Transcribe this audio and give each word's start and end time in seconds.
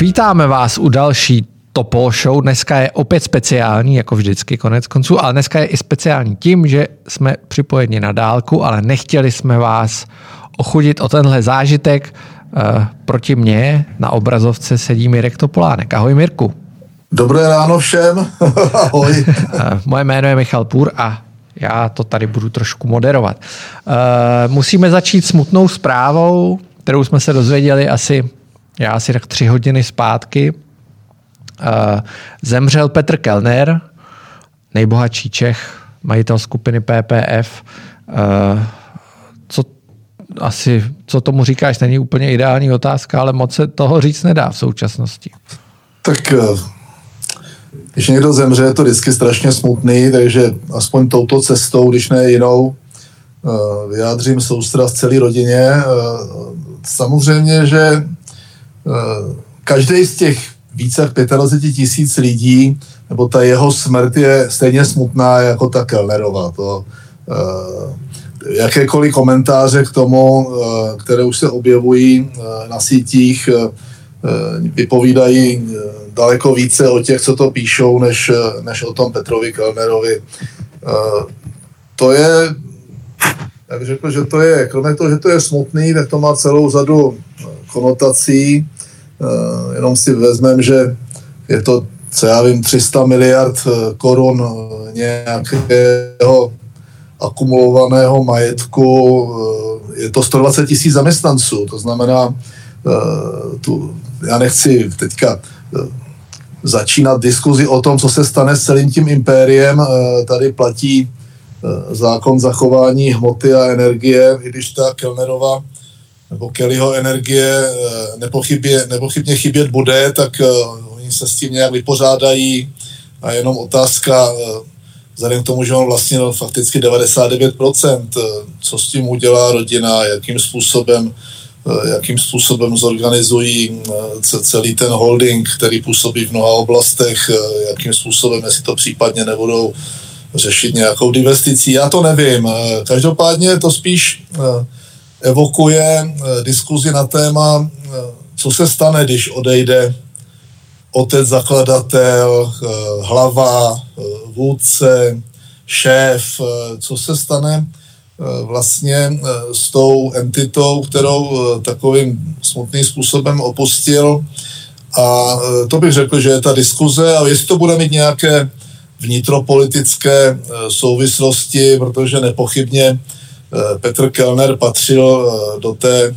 Vítáme 0.00 0.46
vás 0.46 0.78
u 0.78 0.88
další 0.88 1.46
Topol 1.72 2.10
Show. 2.12 2.42
Dneska 2.42 2.76
je 2.76 2.90
opět 2.90 3.22
speciální, 3.22 3.94
jako 3.94 4.16
vždycky, 4.16 4.56
konec 4.56 4.86
konců, 4.86 5.24
ale 5.24 5.32
dneska 5.32 5.58
je 5.58 5.66
i 5.66 5.76
speciální 5.76 6.36
tím, 6.36 6.66
že 6.66 6.88
jsme 7.08 7.36
připojeni 7.48 8.00
na 8.00 8.12
dálku, 8.12 8.64
ale 8.64 8.82
nechtěli 8.82 9.32
jsme 9.32 9.58
vás 9.58 10.06
ochudit 10.56 11.00
o 11.00 11.08
tenhle 11.08 11.42
zážitek. 11.42 12.14
E, 12.56 12.86
proti 13.04 13.36
mně 13.36 13.84
na 13.98 14.10
obrazovce 14.10 14.78
sedí 14.78 15.08
Mirek 15.08 15.36
Topolánek. 15.36 15.94
Ahoj 15.94 16.14
Mirku. 16.14 16.54
Dobré 17.12 17.48
ráno 17.48 17.78
všem. 17.78 18.26
Ahoj. 18.72 19.24
E, 19.28 19.80
moje 19.86 20.04
jméno 20.04 20.28
je 20.28 20.36
Michal 20.36 20.64
Půr 20.64 20.90
a 20.96 21.22
já 21.56 21.88
to 21.88 22.04
tady 22.04 22.26
budu 22.26 22.50
trošku 22.50 22.88
moderovat. 22.88 23.36
E, 23.40 24.48
musíme 24.48 24.90
začít 24.90 25.26
smutnou 25.26 25.68
zprávou, 25.68 26.58
kterou 26.82 27.04
jsme 27.04 27.20
se 27.20 27.32
dozvěděli 27.32 27.88
asi 27.88 28.24
já 28.78 28.92
asi 28.92 29.12
tak 29.12 29.26
tři 29.26 29.46
hodiny 29.46 29.82
zpátky, 29.84 30.52
uh, 30.52 30.56
zemřel 32.42 32.88
Petr 32.88 33.16
Kellner, 33.16 33.80
nejbohatší 34.74 35.30
Čech, 35.30 35.82
majitel 36.02 36.38
skupiny 36.38 36.80
PPF. 36.80 37.62
Uh, 38.08 38.62
co 39.48 39.62
asi, 40.40 40.84
co 41.06 41.20
tomu 41.20 41.44
říkáš, 41.44 41.78
není 41.78 41.98
úplně 41.98 42.32
ideální 42.32 42.72
otázka, 42.72 43.20
ale 43.20 43.32
moc 43.32 43.54
se 43.54 43.66
toho 43.66 44.00
říct 44.00 44.22
nedá 44.22 44.50
v 44.50 44.56
současnosti. 44.56 45.30
Tak 46.02 46.32
eh, 46.32 46.38
když 47.94 48.08
někdo 48.08 48.32
zemře, 48.32 48.62
je 48.62 48.74
to 48.74 48.82
vždycky 48.82 49.12
strašně 49.12 49.52
smutný, 49.52 50.12
takže 50.12 50.54
aspoň 50.74 51.08
touto 51.08 51.42
cestou, 51.42 51.90
když 51.90 52.08
ne 52.08 52.30
jinou, 52.30 52.76
vyjádřím 53.90 54.40
soustrast 54.40 54.96
celé 54.96 55.18
rodině. 55.18 55.72
Samozřejmě, 56.84 57.66
že 57.66 58.04
Eh, 58.04 58.17
každý 59.64 60.04
z 60.04 60.16
těch 60.16 60.38
více 60.74 61.02
jak 61.02 61.28
25 61.28 61.72
tisíc 61.72 62.16
lidí, 62.16 62.80
nebo 63.10 63.28
ta 63.28 63.42
jeho 63.42 63.72
smrt 63.72 64.16
je 64.16 64.46
stejně 64.50 64.84
smutná 64.84 65.40
jako 65.40 65.68
ta 65.68 65.84
Kellnerova. 65.84 66.50
To, 66.50 66.84
eh, 67.30 68.54
jakékoliv 68.56 69.14
komentáře 69.14 69.84
k 69.84 69.90
tomu, 69.90 70.48
eh, 70.48 70.96
které 70.96 71.24
už 71.24 71.38
se 71.38 71.50
objevují 71.50 72.30
na 72.68 72.80
sítích, 72.80 73.48
vypovídají 74.60 75.68
daleko 76.12 76.54
více 76.54 76.88
o 76.88 76.98
těch, 76.98 77.20
co 77.20 77.36
to 77.36 77.50
píšou, 77.50 77.98
než, 77.98 78.30
než 78.62 78.82
o 78.82 78.92
tom 78.92 79.12
Petrovi 79.12 79.52
Kellnerovi. 79.52 80.22
To 81.96 82.12
je, 82.12 82.54
jak 83.70 83.86
řekl, 83.86 84.10
že 84.10 84.24
to 84.24 84.40
je, 84.40 84.66
kromě 84.66 84.94
toho, 84.94 85.10
že 85.10 85.18
to 85.18 85.28
je 85.28 85.40
smutný, 85.40 85.94
tak 85.94 86.08
to 86.08 86.18
má 86.18 86.36
celou 86.36 86.70
řadu 86.70 87.18
konotací. 87.72 88.66
Eh, 89.20 89.74
jenom 89.74 89.96
si 89.96 90.14
vezmeme, 90.14 90.62
že 90.62 90.96
je 91.48 91.62
to, 91.62 91.86
co 92.10 92.26
já 92.26 92.42
vím, 92.42 92.62
300 92.62 93.06
miliard 93.06 93.56
eh, 93.66 93.94
korun 93.96 94.44
eh, 94.44 94.92
nějakého 94.92 96.52
akumulovaného 97.20 98.24
majetku, 98.24 99.34
je 99.96 100.10
to 100.10 100.22
120 100.22 100.66
tisíc 100.66 100.92
zaměstnanců, 100.92 101.66
to 101.70 101.78
znamená, 101.78 102.34
tu, 103.60 103.96
já 104.28 104.38
nechci 104.38 104.90
teďka 104.98 105.40
začínat 106.62 107.20
diskuzi 107.20 107.66
o 107.66 107.82
tom, 107.82 107.98
co 107.98 108.08
se 108.08 108.24
stane 108.24 108.56
s 108.56 108.64
celým 108.64 108.90
tím 108.90 109.08
impériem. 109.08 109.82
Tady 110.26 110.52
platí 110.52 111.10
zákon 111.90 112.40
zachování 112.40 113.12
hmoty 113.12 113.54
a 113.54 113.64
energie, 113.64 114.38
i 114.42 114.48
když 114.48 114.70
ta 114.70 114.94
Kellnerova 114.94 115.62
nebo 116.30 116.50
Kellyho 116.50 116.94
energie 116.94 117.64
eh, 117.66 118.16
nepochybě, 118.16 118.86
nepochybně 118.86 119.36
chybět 119.36 119.70
bude, 119.70 120.12
tak 120.12 120.32
uh, 120.40 120.96
oni 120.96 121.12
se 121.12 121.28
s 121.28 121.36
tím 121.36 121.52
nějak 121.52 121.72
vypořádají 121.72 122.72
a 123.22 123.32
jenom 123.32 123.58
otázka, 123.58 124.32
uh, 124.32 124.38
vzhledem 125.14 125.42
k 125.42 125.46
tomu, 125.46 125.64
že 125.64 125.74
on 125.74 125.86
vlastnil 125.86 126.32
fakticky 126.32 126.80
99%, 126.80 128.08
uh, 128.16 128.22
co 128.60 128.78
s 128.78 128.88
tím 128.88 129.08
udělá 129.08 129.52
rodina, 129.52 130.04
jakým 130.04 130.38
způsobem 130.38 131.14
jakým 131.92 132.18
způsobem 132.18 132.76
zorganizují 132.76 133.80
celý 134.42 134.74
ten 134.74 134.90
holding, 134.90 135.48
který 135.56 135.82
působí 135.82 136.26
v 136.26 136.30
mnoha 136.30 136.50
oblastech, 136.52 137.30
jakým 137.68 137.94
způsobem, 137.94 138.44
jestli 138.44 138.62
to 138.62 138.74
případně 138.74 139.24
nebudou 139.24 139.72
řešit 140.34 140.74
nějakou 140.74 141.10
divesticí, 141.10 141.72
já 141.72 141.88
to 141.88 142.02
nevím. 142.02 142.48
Každopádně 142.86 143.58
to 143.58 143.70
spíš 143.70 144.24
evokuje 145.22 145.82
eh, 145.82 146.42
diskuzi 146.44 146.92
na 146.92 147.06
téma, 147.06 147.70
eh, 147.84 147.90
co 148.36 148.50
se 148.50 148.68
stane, 148.68 149.04
když 149.04 149.30
odejde 149.30 149.94
otec 150.92 151.28
zakladatel, 151.28 152.52
eh, 152.62 152.66
hlava, 153.02 153.82
vůdce, 154.26 155.22
šéf, 155.66 156.40
co 156.78 156.96
se 156.96 157.16
stane 157.16 157.66
vlastně 158.42 159.20
s 159.52 159.70
tou 159.70 160.12
entitou, 160.12 160.82
kterou 160.82 161.60
takovým 161.60 162.36
smutným 162.42 162.84
způsobem 162.84 163.40
opustil. 163.40 164.24
A 164.98 165.36
to 165.70 165.80
bych 165.80 165.92
řekl, 165.92 166.20
že 166.20 166.30
je 166.30 166.40
ta 166.40 166.52
diskuze 166.52 167.16
a 167.16 167.26
jestli 167.26 167.46
to 167.46 167.58
bude 167.58 167.78
mít 167.78 167.92
nějaké 167.92 168.50
vnitropolitické 169.00 170.38
souvislosti, 170.68 171.76
protože 171.78 172.20
nepochybně 172.20 172.98
Petr 173.80 174.10
Kellner 174.10 174.56
patřil 174.56 175.32
eh, 175.32 175.60
do 175.60 175.74
té, 175.74 176.16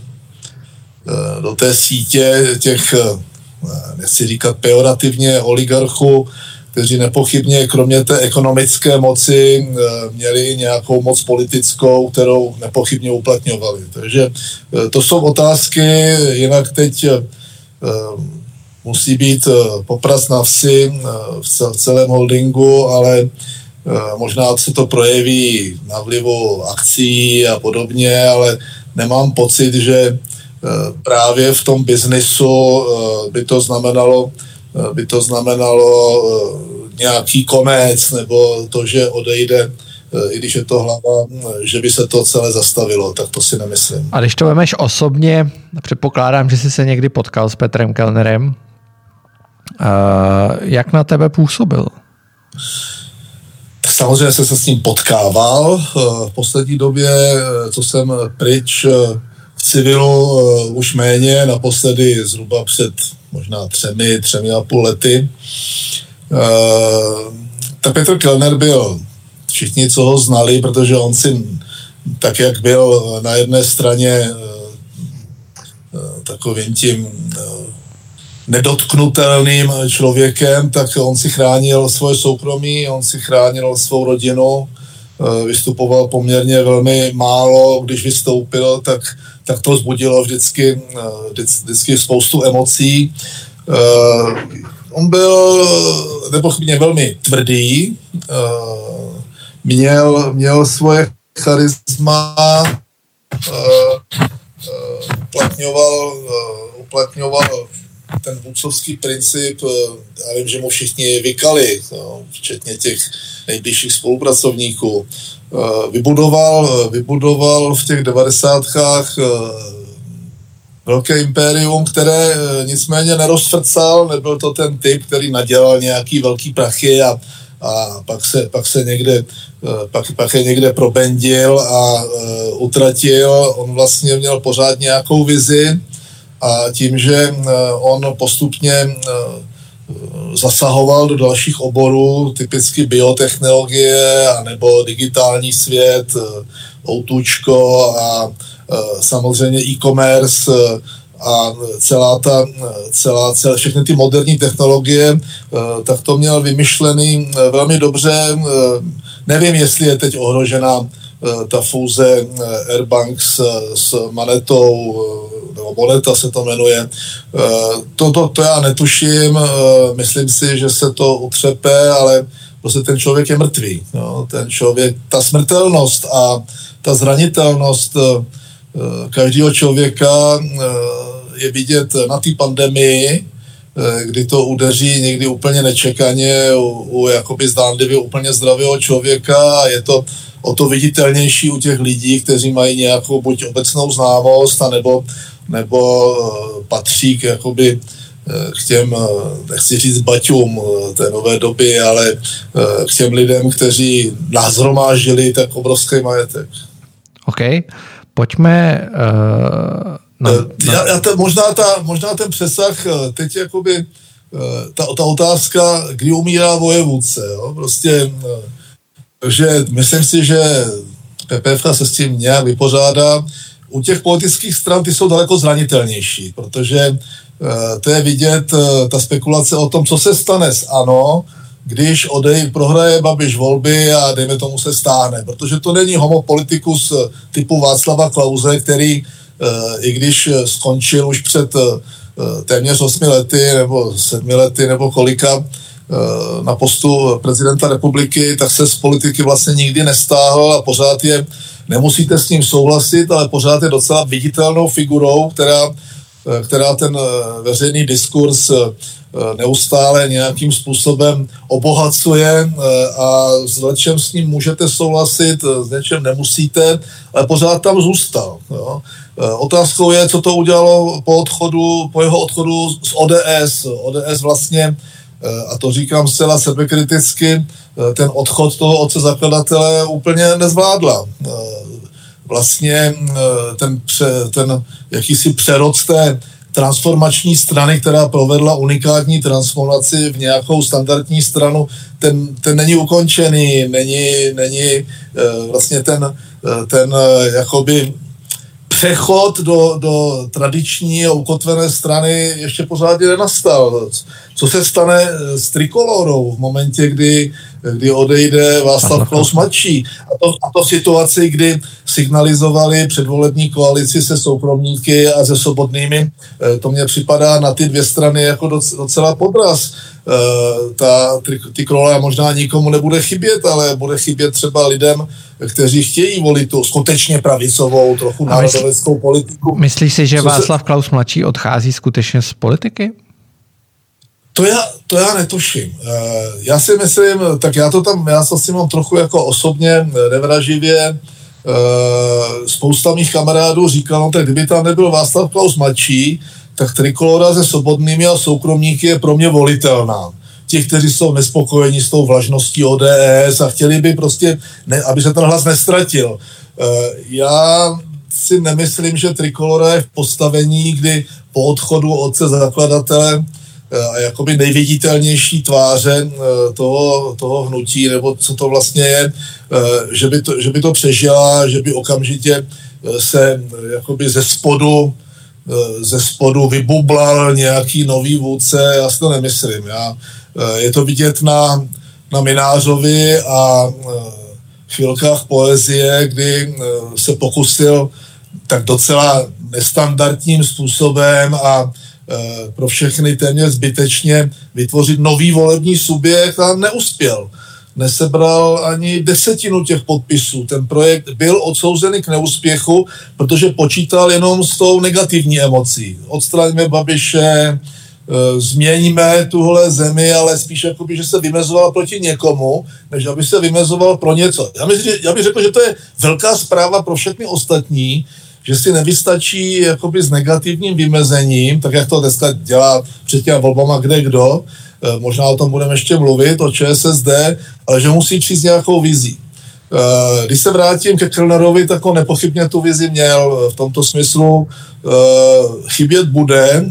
eh, 1.07 1.41
do 1.41 1.55
té 1.55 1.73
sítě 1.73 2.47
těch, 2.59 2.95
nechci 3.95 4.27
říkat 4.27 4.57
pejorativně, 4.57 5.41
oligarchů, 5.41 6.27
kteří 6.71 6.97
nepochybně 6.97 7.67
kromě 7.67 8.03
té 8.03 8.19
ekonomické 8.19 8.97
moci 8.97 9.69
měli 10.11 10.57
nějakou 10.57 11.01
moc 11.01 11.23
politickou, 11.23 12.09
kterou 12.09 12.55
nepochybně 12.59 13.11
uplatňovali. 13.11 13.81
Takže 13.93 14.31
to 14.89 15.01
jsou 15.01 15.19
otázky, 15.19 15.81
jinak 16.31 16.71
teď 16.71 17.05
musí 18.83 19.17
být 19.17 19.47
popras 19.85 20.29
na 20.29 20.43
vsi 20.43 21.01
v 21.41 21.75
celém 21.75 22.09
holdingu, 22.09 22.87
ale 22.87 23.29
Eh, 23.29 23.29
možná 24.17 24.57
se 24.57 24.73
to 24.73 24.87
projeví 24.87 25.79
na 25.87 26.01
vlivu 26.01 26.63
akcí 26.63 27.47
a 27.47 27.59
podobně, 27.59 28.27
ale 28.27 28.57
nemám 28.95 29.31
pocit, 29.31 29.73
že 29.73 29.97
eh, 29.97 30.69
právě 31.03 31.53
v 31.53 31.63
tom 31.63 31.83
biznisu 31.83 32.85
eh, 32.85 33.31
by 33.31 33.45
to 33.45 33.61
znamenalo, 33.61 34.31
by 34.93 35.05
to 35.05 35.21
znamenalo 35.21 36.23
nějaký 36.99 37.45
konec 37.45 38.11
nebo 38.11 38.67
to, 38.69 38.85
že 38.85 39.09
odejde 39.09 39.71
i 40.31 40.37
když 40.37 40.55
je 40.55 40.65
to 40.65 40.79
hlava, 40.79 41.25
že 41.63 41.81
by 41.81 41.91
se 41.91 42.07
to 42.07 42.23
celé 42.23 42.51
zastavilo, 42.51 43.13
tak 43.13 43.29
to 43.29 43.41
si 43.41 43.57
nemyslím. 43.57 44.09
A 44.11 44.19
když 44.19 44.35
to 44.35 44.45
vemeš 44.45 44.75
osobně, 44.77 45.51
předpokládám, 45.81 46.49
že 46.49 46.57
jsi 46.57 46.71
se 46.71 46.85
někdy 46.85 47.09
potkal 47.09 47.49
s 47.49 47.55
Petrem 47.55 47.93
Kellnerem, 47.93 48.55
jak 50.61 50.93
na 50.93 51.03
tebe 51.03 51.29
působil? 51.29 51.85
Samozřejmě 54.01 54.31
jsem 54.31 54.45
se 54.45 54.57
s 54.57 54.65
ním 54.65 54.79
potkával 54.79 55.81
eh, 55.81 55.99
v 56.29 56.31
poslední 56.35 56.77
době, 56.77 57.09
eh, 57.09 57.71
co 57.71 57.83
jsem 57.83 58.13
pryč 58.37 58.85
eh, 58.85 59.19
v 59.55 59.63
civilu 59.63 60.67
už 60.73 60.95
méně, 60.95 61.45
naposledy 61.45 62.27
zhruba 62.27 62.65
před 62.65 62.93
možná 63.31 63.67
třemi, 63.67 64.21
třemi 64.21 64.51
a 64.51 64.61
půl 64.61 64.83
lety. 64.83 65.29
Ta 67.81 67.93
Petr 67.93 68.17
Kellner 68.17 68.55
byl, 68.55 68.99
všichni, 69.51 69.89
co 69.89 70.03
ho 70.03 70.17
znali, 70.17 70.61
protože 70.61 70.97
on 70.97 71.13
si, 71.13 71.45
tak 72.19 72.39
jak 72.39 72.61
byl 72.61 73.19
na 73.23 73.35
jedné 73.35 73.63
straně 73.63 74.29
takovým 76.23 76.73
tím 76.73 77.07
nedotknutelným 78.51 79.71
člověkem, 79.87 80.69
tak 80.69 80.89
on 80.99 81.17
si 81.17 81.29
chránil 81.29 81.89
svoje 81.89 82.15
soukromí, 82.15 82.87
on 82.87 83.03
si 83.03 83.19
chránil 83.19 83.77
svou 83.77 84.05
rodinu, 84.05 84.67
eh, 84.67 85.45
vystupoval 85.45 86.07
poměrně 86.07 86.63
velmi 86.63 87.11
málo, 87.15 87.81
když 87.81 88.03
vystoupil, 88.03 88.81
tak, 88.81 89.01
tak 89.45 89.61
to 89.61 89.77
zbudilo 89.77 90.23
vždycky, 90.23 90.81
eh, 90.97 91.43
vždycky 91.63 91.97
spoustu 91.97 92.43
emocí. 92.43 93.13
Eh, 93.71 94.59
on 94.91 95.09
byl 95.09 95.65
nepochybně 96.31 96.79
velmi 96.79 97.15
tvrdý, 97.21 97.97
měl, 99.63 100.33
měl 100.33 100.65
svoje 100.65 101.07
charisma, 101.39 102.35
uplatňoval, 105.31 106.13
uplatňoval 106.77 107.67
ten 108.23 108.39
vůdcovský 108.39 108.97
princip, 108.97 109.59
eh, 109.63 110.27
já 110.27 110.37
vím, 110.37 110.47
že 110.47 110.61
mu 110.61 110.69
všichni 110.69 111.21
vykali, 111.21 111.81
no, 111.91 112.23
včetně 112.31 112.77
těch 112.77 112.99
nejbližších 113.47 113.93
spolupracovníků, 113.93 115.07
eh, 115.07 115.91
vybudoval, 115.91 116.89
vybudoval 116.89 117.75
v 117.75 117.85
těch 117.85 118.03
devadesátkách 118.03 119.15
eh, 119.17 119.23
velké 120.85 121.21
impérium, 121.21 121.85
které 121.85 122.35
nicméně 122.65 123.15
nerozsrcal, 123.15 124.07
nebyl 124.07 124.37
to 124.37 124.53
ten 124.53 124.77
typ, 124.77 125.05
který 125.05 125.31
nadělal 125.31 125.79
nějaký 125.79 126.19
velký 126.19 126.53
prachy 126.53 127.01
a, 127.01 127.21
a 127.61 128.03
pak, 128.05 128.25
se, 128.25 128.49
pak 128.49 128.67
se 128.67 128.83
někde 128.83 129.25
pak, 129.91 130.11
pak 130.11 130.33
je 130.33 130.43
někde 130.43 130.73
probendil 130.73 131.59
a 131.59 132.03
uh, 132.03 132.63
utratil. 132.63 133.53
On 133.57 133.73
vlastně 133.73 134.15
měl 134.15 134.39
pořád 134.39 134.79
nějakou 134.79 135.23
vizi 135.23 135.79
a 136.41 136.71
tím, 136.71 136.97
že 136.97 137.31
uh, 137.31 137.45
on 137.79 138.13
postupně 138.17 138.85
uh, 138.85 140.35
zasahoval 140.35 141.07
do 141.07 141.17
dalších 141.17 141.59
oborů, 141.59 142.33
typicky 142.37 142.85
biotechnologie 142.85 144.27
nebo 144.43 144.83
digitální 144.83 145.53
svět, 145.53 146.07
outučko 146.89 147.89
a 147.99 148.31
samozřejmě 148.99 149.59
e-commerce 149.59 150.51
a 151.19 151.53
celá 151.79 152.19
ta, 152.19 152.45
celá, 152.91 153.33
celá, 153.33 153.55
všechny 153.55 153.83
ty 153.83 153.95
moderní 153.95 154.37
technologie, 154.37 155.19
tak 155.83 156.01
to 156.01 156.17
měl 156.17 156.41
vymyšlený 156.41 157.31
velmi 157.51 157.79
dobře. 157.79 158.37
Nevím, 159.27 159.55
jestli 159.55 159.87
je 159.87 159.97
teď 159.97 160.17
ohrožena 160.17 160.89
ta 161.47 161.61
fúze 161.61 162.27
Airbank 162.69 163.21
s, 163.21 163.41
s 163.75 164.09
Manetou, 164.11 165.03
nebo 165.55 165.73
Moneta 165.77 166.15
se 166.15 166.31
to 166.31 166.45
jmenuje. 166.45 166.89
To, 167.95 168.11
to, 168.11 168.27
to 168.27 168.41
já 168.41 168.59
netuším, 168.59 169.39
myslím 169.95 170.29
si, 170.29 170.59
že 170.59 170.69
se 170.69 170.93
to 170.93 171.15
utřepe, 171.15 171.89
ale 171.89 172.27
prostě 172.61 172.79
ten 172.79 172.99
člověk 172.99 173.29
je 173.29 173.37
mrtvý. 173.37 173.81
No, 173.93 174.27
ten 174.31 174.49
člověk, 174.49 174.95
ta 175.09 175.21
smrtelnost 175.21 176.05
a 176.05 176.43
ta 176.81 176.95
zranitelnost 176.95 177.97
každého 179.09 179.53
člověka 179.53 180.39
je 181.35 181.51
vidět 181.51 181.93
na 182.09 182.19
té 182.19 182.29
pandemii, 182.37 183.25
kdy 184.05 184.25
to 184.25 184.45
udeří 184.45 185.01
někdy 185.01 185.27
úplně 185.27 185.63
nečekaně 185.63 186.55
u, 186.55 186.69
u 186.89 187.07
jakoby 187.07 187.47
zdánlivě 187.47 187.97
úplně 187.97 188.33
zdravého 188.33 188.79
člověka 188.79 189.61
a 189.61 189.67
je 189.67 189.81
to 189.81 190.05
o 190.41 190.55
to 190.55 190.69
viditelnější 190.69 191.51
u 191.51 191.57
těch 191.57 191.79
lidí, 191.79 192.21
kteří 192.21 192.51
mají 192.51 192.77
nějakou 192.77 193.21
buď 193.21 193.45
obecnou 193.45 193.91
známost, 193.91 194.61
nebo, 194.71 195.03
nebo 195.49 195.79
eh, 196.17 196.63
patří 196.67 197.17
k, 197.17 197.23
jakoby, 197.23 197.79
eh, 198.29 198.51
k 198.51 198.67
těm, 198.67 198.95
eh, 198.95 199.51
nechci 199.51 199.79
říct 199.79 200.01
baťům 200.01 200.61
té 200.97 201.09
nové 201.09 201.39
doby, 201.39 201.79
ale 201.79 202.17
k 202.89 202.95
těm 202.97 203.13
lidem, 203.13 203.51
kteří 203.51 204.17
názromážili 204.29 205.33
tak 205.33 205.55
obrovský 205.55 206.01
majetek. 206.01 206.49
OK, 207.25 207.41
pojďme 208.13 208.89
uh, 208.89 208.97
na, 210.19 210.31
na... 210.31 210.73
Já, 210.73 210.87
já 210.87 210.99
te, 210.99 211.15
možná, 211.15 211.53
ta, 211.53 211.63
možná 211.81 212.13
ten 212.13 212.29
přesah, 212.29 212.77
teď 213.13 213.35
jakoby 213.35 213.85
ta, 214.73 214.85
ta 214.97 215.03
otázka, 215.03 215.87
kdy 215.91 216.11
umírá 216.11 216.55
vojevůdce, 216.55 217.21
jo? 217.33 217.53
prostě 217.55 218.11
takže 219.21 219.65
myslím 219.69 220.03
si, 220.03 220.25
že 220.25 220.65
PPF 221.27 221.65
se 221.71 221.85
s 221.85 221.91
tím 221.91 222.19
nějak 222.19 222.45
vypořádá. 222.45 223.25
U 223.71 223.81
těch 223.81 224.01
politických 224.01 224.55
stran 224.55 224.83
ty 224.83 224.93
jsou 224.93 225.07
daleko 225.07 225.37
zranitelnější, 225.37 226.33
protože 226.35 226.89
uh, 226.89 227.47
to 227.79 227.89
je 227.89 228.01
vidět, 228.01 228.53
uh, 228.53 228.59
ta 228.89 228.99
spekulace 228.99 229.55
o 229.55 229.69
tom, 229.69 229.85
co 229.85 229.97
se 229.97 230.15
stane 230.15 230.53
s 230.53 230.67
ANO, 230.69 231.25
když 231.65 232.09
odej, 232.09 232.49
prohraje 232.51 233.01
Babiš 233.01 233.37
volby 233.37 233.93
a 233.93 234.11
dejme 234.11 234.37
tomu 234.37 234.59
se 234.59 234.73
stáhne, 234.73 235.23
protože 235.25 235.59
to 235.59 235.73
není 235.73 235.95
homopolitikus 235.95 236.93
typu 237.31 237.59
Václava 237.59 238.09
Klauze, 238.09 238.59
který 238.59 239.03
i 239.79 239.91
když 239.91 240.29
skončil 240.45 241.07
už 241.07 241.21
před 241.21 241.53
téměř 242.45 242.81
osmi 242.81 243.07
lety 243.07 243.53
nebo 243.53 243.93
sedmi 243.97 244.35
lety 244.35 244.67
nebo 244.67 244.91
kolika, 244.91 245.43
Eh, 245.91 246.43
na 246.43 246.55
postu 246.55 247.19
prezidenta 247.23 247.67
republiky, 247.67 248.35
tak 248.35 248.51
se 248.51 248.67
z 248.67 248.75
politiky 248.75 249.23
vlastně 249.23 249.53
nikdy 249.53 249.83
nestáhl 249.83 250.53
a 250.53 250.61
pořád 250.61 251.03
je, 251.03 251.25
nemusíte 251.71 252.19
s 252.19 252.29
ním 252.29 252.43
souhlasit, 252.43 253.11
ale 253.11 253.29
pořád 253.29 253.63
je 253.63 253.69
docela 253.69 254.03
viditelnou 254.03 254.67
figurou, 254.67 255.29
která, 255.29 255.61
eh, 255.69 256.43
která 256.43 256.75
ten 256.75 256.97
eh, 256.97 257.41
veřejný 257.41 257.85
diskurs 257.85 258.51
neustále 259.37 260.07
nějakým 260.09 260.51
způsobem 260.51 261.27
obohacuje 261.47 262.47
a 262.97 263.27
s 263.43 263.59
něčem 263.59 263.99
s 263.99 264.13
ním 264.13 264.29
můžete 264.29 264.69
souhlasit, 264.69 265.43
s 265.43 265.69
něčem 265.69 266.03
nemusíte, 266.03 266.79
ale 267.13 267.27
pořád 267.27 267.59
tam 267.59 267.81
zůstal. 267.81 268.39
Jo. 268.47 268.81
Otázkou 269.39 269.91
je, 269.91 270.09
co 270.09 270.21
to 270.21 270.35
udělalo 270.35 271.01
po 271.03 271.27
odchodu, 271.27 271.91
po 271.91 272.01
jeho 272.01 272.19
odchodu 272.19 272.69
z 272.87 272.95
ODS. 272.95 273.67
ODS 273.83 274.21
vlastně 274.21 274.79
Eh, 275.23 275.53
a 275.53 275.57
to 275.57 275.71
říkám 275.71 276.07
zcela 276.07 276.39
sebekriticky, 276.39 277.31
eh, 277.31 277.45
ten 277.93 278.09
odchod 278.13 278.57
toho 278.57 278.77
otce 278.77 278.99
zakladatele 278.99 279.85
úplně 279.85 280.37
nezvládla. 280.37 281.05
Eh, 281.25 281.29
vlastně 282.27 282.95
ten, 283.59 283.79
pře, 283.79 284.05
ten 284.33 284.63
jakýsi 284.91 285.33
přerod 285.33 285.85
té 285.85 286.19
transformační 286.51 287.35
strany, 287.35 287.79
která 287.79 288.07
provedla 288.07 288.55
unikátní 288.55 289.21
transformaci 289.21 290.09
v 290.09 290.17
nějakou 290.17 290.63
standardní 290.63 291.21
stranu, 291.21 291.67
ten, 291.99 292.35
ten 292.35 292.57
není 292.57 292.75
ukončený, 292.75 293.67
není, 293.67 294.33
není 294.33 294.87
vlastně 295.51 295.83
ten, 295.83 296.17
ten 296.67 296.95
jakoby 297.35 297.93
přechod 298.81 299.39
do, 299.39 299.75
do 299.77 300.27
tradiční 300.31 301.05
a 301.05 301.11
ukotvené 301.11 301.69
strany 301.69 302.33
ještě 302.37 302.65
pořádně 302.65 303.07
nenastal. 303.07 303.89
Co 304.41 304.47
se 304.47 304.65
stane 304.65 305.07
s 305.35 305.49
trikolorou 305.49 306.35
v 306.35 306.39
momentě, 306.39 306.89
kdy, 306.89 307.31
kdy 307.73 307.91
odejde 307.91 308.61
Václav 308.63 309.09
Klaus 309.09 309.33
mladší? 309.33 309.83
A 310.15 310.17
to, 310.17 310.33
a 310.43 310.51
to 310.55 310.63
v 310.63 310.67
situaci, 310.67 311.29
kdy 311.29 311.59
signalizovali 311.85 312.87
předvolební 312.87 313.49
koalici 313.49 314.01
se 314.01 314.17
soukromníky 314.17 315.07
a 315.07 315.25
se 315.25 315.37
sobotnými, 315.37 316.11
eh, 316.41 316.57
to 316.57 316.71
mně 316.71 316.85
připadá 316.85 317.39
na 317.39 317.53
ty 317.53 317.69
dvě 317.69 317.83
strany 317.83 318.23
jako 318.23 318.47
docela 318.77 319.15
podraz. 319.15 319.73
Eh, 320.07 320.73
ta 320.75 321.21
trikolora 321.53 321.99
možná 321.99 322.31
nikomu 322.31 322.69
nebude 322.69 323.01
chybět, 323.01 323.45
ale 323.45 323.75
bude 323.75 323.97
chybět 323.97 324.31
třeba 324.31 324.67
lidem, 324.67 325.07
kteří 325.53 325.83
chtějí 325.83 326.21
volit 326.21 326.49
tu 326.49 326.63
skutečně 326.63 327.21
pravicovou, 327.21 327.97
trochu 327.97 328.25
národoveckou 328.25 328.99
politiku. 328.99 329.55
Myslíš 329.55 329.93
si, 329.93 330.07
že 330.07 330.21
Václav 330.21 330.61
se... 330.61 330.65
Klaus 330.65 330.89
mladší 330.89 331.25
odchází 331.25 331.73
skutečně 331.73 332.21
z 332.21 332.33
politiky? 332.33 332.91
To 334.41 334.45
já, 334.45 334.67
to 334.87 334.97
já 334.97 335.13
netuším. 335.13 335.71
Eh, 335.83 336.31
já 336.41 336.59
si 336.59 336.77
myslím, 336.77 337.19
tak 337.39 337.55
já 337.55 337.69
to 337.69 337.81
tam, 337.81 338.07
já 338.07 338.25
to 338.25 338.37
si 338.37 338.51
mám 338.51 338.69
trochu 338.69 338.97
jako 338.97 339.25
osobně 339.25 339.89
nevraživě, 340.11 340.77
eh, 340.77 340.97
spousta 342.47 342.95
mých 342.95 343.13
kamarádů 343.13 343.67
říkalo, 343.67 344.05
no 344.05 344.11
tak 344.11 344.25
kdyby 344.25 344.47
tam 344.47 344.63
nebyl 344.63 344.91
Václav 344.91 345.31
Klaus 345.31 345.55
mladší, 345.55 346.19
tak 346.55 346.73
trikolora 346.73 347.33
se 347.33 347.43
svobodnými 347.43 348.07
a 348.07 348.17
soukromníky 348.17 348.87
je 348.87 348.99
pro 348.99 349.17
mě 349.17 349.29
volitelná. 349.29 350.09
Ti, 350.47 350.63
kteří 350.63 350.89
jsou 350.89 351.13
nespokojeni 351.13 351.81
s 351.81 351.89
tou 351.89 352.05
vlažností 352.05 352.63
ODS 352.63 353.41
a 353.41 353.49
chtěli 353.49 353.81
by 353.81 353.93
prostě, 353.93 354.39
ne, 354.67 354.83
aby 354.83 355.01
se 355.01 355.13
ten 355.13 355.23
hlas 355.23 355.43
nestratil. 355.43 356.17
Eh, 356.59 356.65
já 357.09 357.79
si 358.09 358.41
nemyslím, 358.41 358.97
že 358.97 359.13
trikolora 359.13 359.73
je 359.73 359.81
v 359.81 359.87
postavení, 359.93 360.71
kdy 360.73 361.05
po 361.33 361.43
odchodu 361.43 361.93
otce 361.93 362.27
zakladatele 362.27 363.25
eh, 363.27 363.40
a 363.71 363.99
jakoby 363.99 364.37
nejviditelnější 364.37 365.43
tváře 365.43 366.11
eh, 366.13 366.53
toho, 366.53 367.15
toho 367.19 367.43
hnutí, 367.43 367.89
nebo 367.89 368.15
co 368.15 368.35
to 368.35 368.49
vlastně 368.49 368.83
je, 368.83 369.13
že 369.91 370.09
by 370.09 370.21
to, 370.21 370.41
že 370.41 370.49
by 370.49 370.61
to 370.61 370.71
přežila, 370.71 371.47
že 371.47 371.61
by 371.61 371.73
okamžitě 371.73 372.47
se 372.99 373.43
jakoby 373.73 374.09
ze 374.09 374.23
spodu 374.23 374.93
Eh, 375.49 375.83
ze 375.83 376.01
spodu 376.01 376.47
vybublal 376.47 377.35
nějaký 377.35 377.83
nový 377.83 378.17
vůdce, 378.17 378.73
já 378.77 378.89
si 378.89 378.99
to 378.99 379.09
nemyslím. 379.09 379.67
Já, 379.67 379.97
eh, 380.39 380.61
je 380.61 380.71
to 380.71 380.85
vidět 380.85 381.21
na, 381.21 381.67
na 382.11 382.21
Minářovi 382.21 383.19
a 383.19 383.67
eh, 383.69 384.11
chvilkách 384.69 385.25
poezie, 385.25 386.07
kdy 386.07 386.55
se 386.95 387.15
pokusil 387.15 387.89
tak 388.47 388.63
docela 388.63 389.27
nestandardním 389.49 390.43
způsobem 390.43 391.35
a 391.35 391.71
pro 392.55 392.67
všechny 392.67 393.15
téměř 393.15 393.49
zbytečně 393.49 394.29
vytvořit 394.55 394.99
nový 394.99 395.31
volební 395.31 395.77
subjekt 395.77 396.39
a 396.39 396.55
neuspěl 396.55 397.29
nesebral 397.75 398.65
ani 398.65 399.03
desetinu 399.03 399.63
těch 399.63 399.83
podpisů. 399.83 400.43
Ten 400.43 400.67
projekt 400.67 401.09
byl 401.09 401.41
odsouzený 401.43 402.01
k 402.01 402.07
neúspěchu, 402.07 402.87
protože 403.17 403.49
počítal 403.49 404.11
jenom 404.11 404.43
s 404.43 404.57
tou 404.57 404.79
negativní 404.79 405.41
emocí. 405.41 405.97
Odstraňme 406.07 406.67
Babiše, 406.67 407.19
e, 407.19 407.59
změníme 408.37 409.25
tuhle 409.31 409.71
zemi, 409.71 410.13
ale 410.13 410.37
spíš 410.37 410.63
jakoby, 410.63 410.97
že 410.97 411.03
se 411.03 411.19
vymezoval 411.19 411.71
proti 411.71 411.99
někomu, 411.99 412.65
než 412.91 413.05
aby 413.05 413.23
se 413.23 413.39
vymezoval 413.39 413.97
pro 413.97 414.15
něco. 414.15 414.51
Já, 414.55 414.67
já 415.03 415.13
bych 415.13 415.23
řekl, 415.23 415.41
že 415.41 415.51
to 415.51 415.61
je 415.61 415.75
velká 416.01 416.37
zpráva 416.37 416.81
pro 416.81 416.95
všechny 416.95 417.25
ostatní, 417.25 418.05
že 418.43 418.55
si 418.55 418.71
nevystačí 418.71 419.61
jakoby 419.61 420.03
s 420.03 420.09
negativním 420.09 420.77
vymezením, 420.77 421.61
tak 421.61 421.73
jak 421.73 421.89
to 421.89 421.99
dneska 421.99 422.31
dělá 422.31 422.83
před 423.05 423.23
těmi 423.23 423.41
volbama 423.41 423.79
kde 423.79 424.01
kdo, 424.01 424.43
eh, 424.83 424.99
možná 424.99 425.25
o 425.25 425.37
tom 425.37 425.51
budeme 425.51 425.73
ještě 425.73 425.97
mluvit, 425.97 426.41
o 426.41 426.51
ČSSD, 426.51 427.37
ale 427.67 427.81
že 427.81 427.89
musí 427.89 428.19
přijít 428.19 428.43
nějakou 428.43 428.81
vizí. 428.81 429.17
Eh, 429.73 430.27
když 430.27 430.39
se 430.39 430.51
vrátím 430.51 430.97
ke 430.97 431.09
Kellnerovi, 431.09 431.67
tak 431.67 431.85
on 431.85 431.95
nepochybně 431.95 432.49
tu 432.49 432.61
vizi 432.61 432.89
měl 432.89 433.49
v 433.51 433.55
tomto 433.55 433.83
smyslu. 433.83 434.47
Chybět 435.67 436.07
bude, 436.07 436.65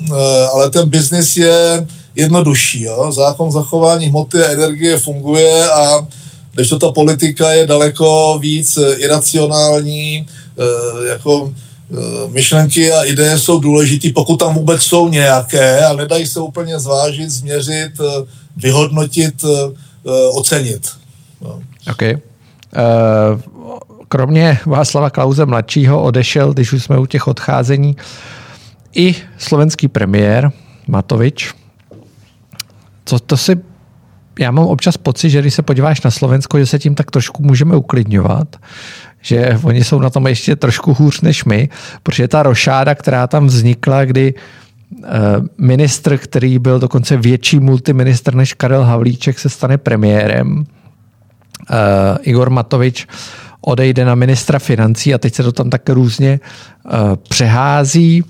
ale 0.52 0.70
ten 0.70 0.88
biznis 0.88 1.36
je 1.36 1.86
jednodušší. 2.16 2.82
Jo? 2.82 3.12
Zákon 3.12 3.50
zachování 3.52 4.06
hmoty 4.06 4.38
a 4.42 4.50
energie 4.50 4.98
funguje 4.98 5.70
a 5.70 6.06
když 6.52 6.68
to 6.68 6.78
ta 6.78 6.92
politika 6.92 7.52
je 7.52 7.66
daleko 7.66 8.38
víc 8.42 8.78
iracionální, 8.96 10.26
Eh, 10.60 11.08
jako 11.08 11.52
eh, 11.92 12.28
myšlenky 12.28 12.92
a 12.92 13.02
ideje 13.02 13.38
jsou 13.38 13.60
důležité, 13.60 14.08
pokud 14.14 14.36
tam 14.36 14.54
vůbec 14.54 14.82
jsou 14.82 15.08
nějaké 15.08 15.86
a 15.86 15.92
nedají 15.92 16.26
se 16.26 16.40
úplně 16.40 16.78
zvážit, 16.78 17.30
změřit, 17.30 17.92
eh, 18.00 18.26
vyhodnotit, 18.56 19.44
ocenit. 20.32 20.88
No. 21.40 21.60
Okay. 21.90 22.18
Kromě 24.08 24.58
Václava 24.66 25.10
Klauze 25.10 25.46
mladšího 25.46 26.02
odešel, 26.02 26.52
když 26.52 26.72
už 26.72 26.84
jsme 26.84 26.98
u 26.98 27.06
těch 27.06 27.26
odcházení, 27.26 27.96
i 28.94 29.14
slovenský 29.38 29.88
premiér 29.88 30.52
Matovič. 30.88 31.54
Co 33.04 33.18
to 33.18 33.36
si 33.36 33.56
já 34.40 34.50
mám 34.50 34.66
občas 34.66 34.96
pocit, 34.96 35.30
že 35.30 35.40
když 35.40 35.54
se 35.54 35.62
podíváš 35.62 36.02
na 36.02 36.10
Slovensko, 36.10 36.58
že 36.58 36.66
se 36.66 36.78
tím 36.78 36.94
tak 36.94 37.10
trošku 37.10 37.42
můžeme 37.42 37.76
uklidňovat, 37.76 38.56
že 39.20 39.58
oni 39.62 39.84
jsou 39.84 39.98
na 39.98 40.10
tom 40.10 40.26
ještě 40.26 40.56
trošku 40.56 40.94
hůř 40.94 41.20
než 41.20 41.44
my, 41.44 41.68
protože 42.02 42.28
ta 42.28 42.42
rošáda, 42.42 42.94
která 42.94 43.26
tam 43.26 43.46
vznikla, 43.46 44.04
kdy 44.04 44.34
eh, 44.34 45.08
ministr, 45.58 46.18
který 46.18 46.58
byl 46.58 46.78
dokonce 46.78 47.16
větší 47.16 47.60
multiministr 47.60 48.34
než 48.34 48.54
Karel 48.54 48.84
Havlíček, 48.84 49.38
se 49.38 49.48
stane 49.48 49.78
premiérem. 49.78 50.64
Eh, 51.70 52.18
Igor 52.22 52.50
Matovič 52.50 53.06
odejde 53.60 54.04
na 54.04 54.14
ministra 54.14 54.58
financí 54.58 55.14
a 55.14 55.18
teď 55.18 55.34
se 55.34 55.42
to 55.42 55.52
tam 55.52 55.70
tak 55.70 55.88
různě 55.88 56.40
eh, 56.40 56.90
přehází. 57.28 58.24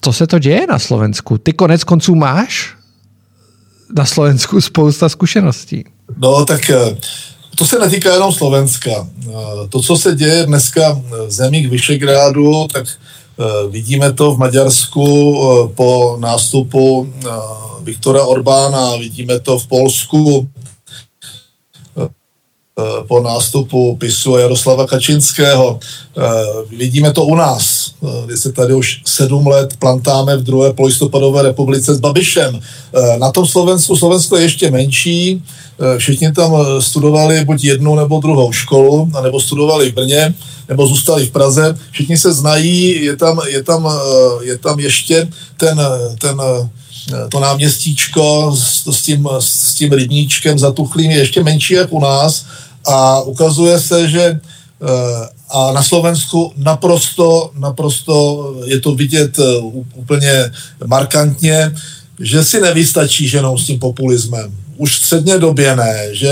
Co 0.00 0.12
se 0.12 0.26
to 0.26 0.38
děje 0.38 0.66
na 0.66 0.78
Slovensku? 0.78 1.38
Ty 1.38 1.52
konec 1.52 1.84
konců 1.84 2.14
máš 2.14 2.75
na 3.96 4.04
Slovensku 4.04 4.60
spousta 4.60 5.08
zkušeností. 5.08 5.84
No 6.16 6.44
tak 6.44 6.70
to 7.56 7.66
se 7.66 7.78
netýká 7.78 8.12
jenom 8.12 8.32
Slovenska. 8.32 8.90
Eh, 9.28 9.32
to, 9.68 9.82
co 9.82 9.96
se 9.96 10.14
děje 10.14 10.46
dneska 10.46 11.00
v 11.26 11.30
zemích 11.30 11.68
Vyšegrádu, 11.68 12.66
tak 12.72 12.86
eh, 12.88 13.68
vidíme 13.70 14.12
to 14.12 14.34
v 14.34 14.38
Maďarsku 14.38 15.06
eh, 15.08 15.74
po 15.74 16.16
nástupu 16.20 17.12
Viktora 17.82 18.24
Orbána, 18.24 18.96
vidíme 18.96 19.40
to 19.40 19.58
v 19.58 19.66
Polsku 19.66 20.48
po 23.08 23.20
nástupu 23.20 23.96
PISu 23.96 24.34
a 24.34 24.40
Jaroslava 24.40 24.86
Kačinského. 24.86 25.80
Vidíme 26.70 27.12
to 27.12 27.24
u 27.24 27.34
nás, 27.34 27.90
kdy 28.26 28.36
se 28.36 28.52
tady 28.52 28.74
už 28.74 29.00
sedm 29.04 29.46
let 29.46 29.76
plantáme 29.78 30.36
v 30.36 30.42
druhé 30.42 30.72
polistopadové 30.72 31.42
republice 31.42 31.94
s 31.94 32.00
Babišem. 32.00 32.60
Na 33.18 33.32
tom 33.32 33.46
Slovensku, 33.46 33.96
Slovensko 33.96 34.36
je 34.36 34.42
ještě 34.42 34.70
menší, 34.70 35.42
Eh, 35.80 35.98
všichni 35.98 36.32
tam 36.32 36.54
eh, 36.54 36.82
studovali 36.82 37.44
buď 37.44 37.64
jednu 37.64 37.94
nebo 37.94 38.20
druhou 38.20 38.52
školu, 38.52 39.10
nebo 39.22 39.40
studovali 39.40 39.90
v 39.90 39.94
Brně, 39.94 40.34
nebo 40.68 40.86
zůstali 40.86 41.26
v 41.26 41.30
Praze. 41.30 41.78
Všichni 41.90 42.16
se 42.16 42.32
znají, 42.32 43.04
je 43.04 43.16
tam, 43.16 43.40
je 43.48 43.62
tam, 43.62 43.86
eh, 43.86 44.44
je 44.44 44.58
tam 44.58 44.80
ještě 44.80 45.28
ten, 45.56 45.80
ten 46.20 46.42
to 47.28 47.40
náměstíčko 47.40 48.52
s, 48.56 48.86
s, 48.90 49.02
tím, 49.02 49.28
s 49.38 49.74
tím 49.74 49.92
rybníčkem 49.92 50.58
zatuchlým 50.58 51.10
je 51.10 51.18
ještě 51.18 51.42
menší 51.42 51.74
jak 51.74 51.92
u 51.92 52.00
nás 52.00 52.44
a 52.86 53.20
ukazuje 53.20 53.80
se, 53.80 54.08
že 54.08 54.40
a 55.50 55.72
na 55.72 55.82
Slovensku 55.82 56.52
naprosto, 56.56 57.50
naprosto 57.54 58.54
je 58.64 58.80
to 58.80 58.94
vidět 58.94 59.38
úplně 59.94 60.52
markantně, 60.86 61.74
že 62.20 62.44
si 62.44 62.60
nevystačí 62.60 63.28
ženou 63.28 63.58
s 63.58 63.66
tím 63.66 63.78
populismem 63.78 64.65
už 64.76 64.96
středně 64.96 65.38
době 65.38 65.76
ne, 65.76 66.08
že, 66.12 66.28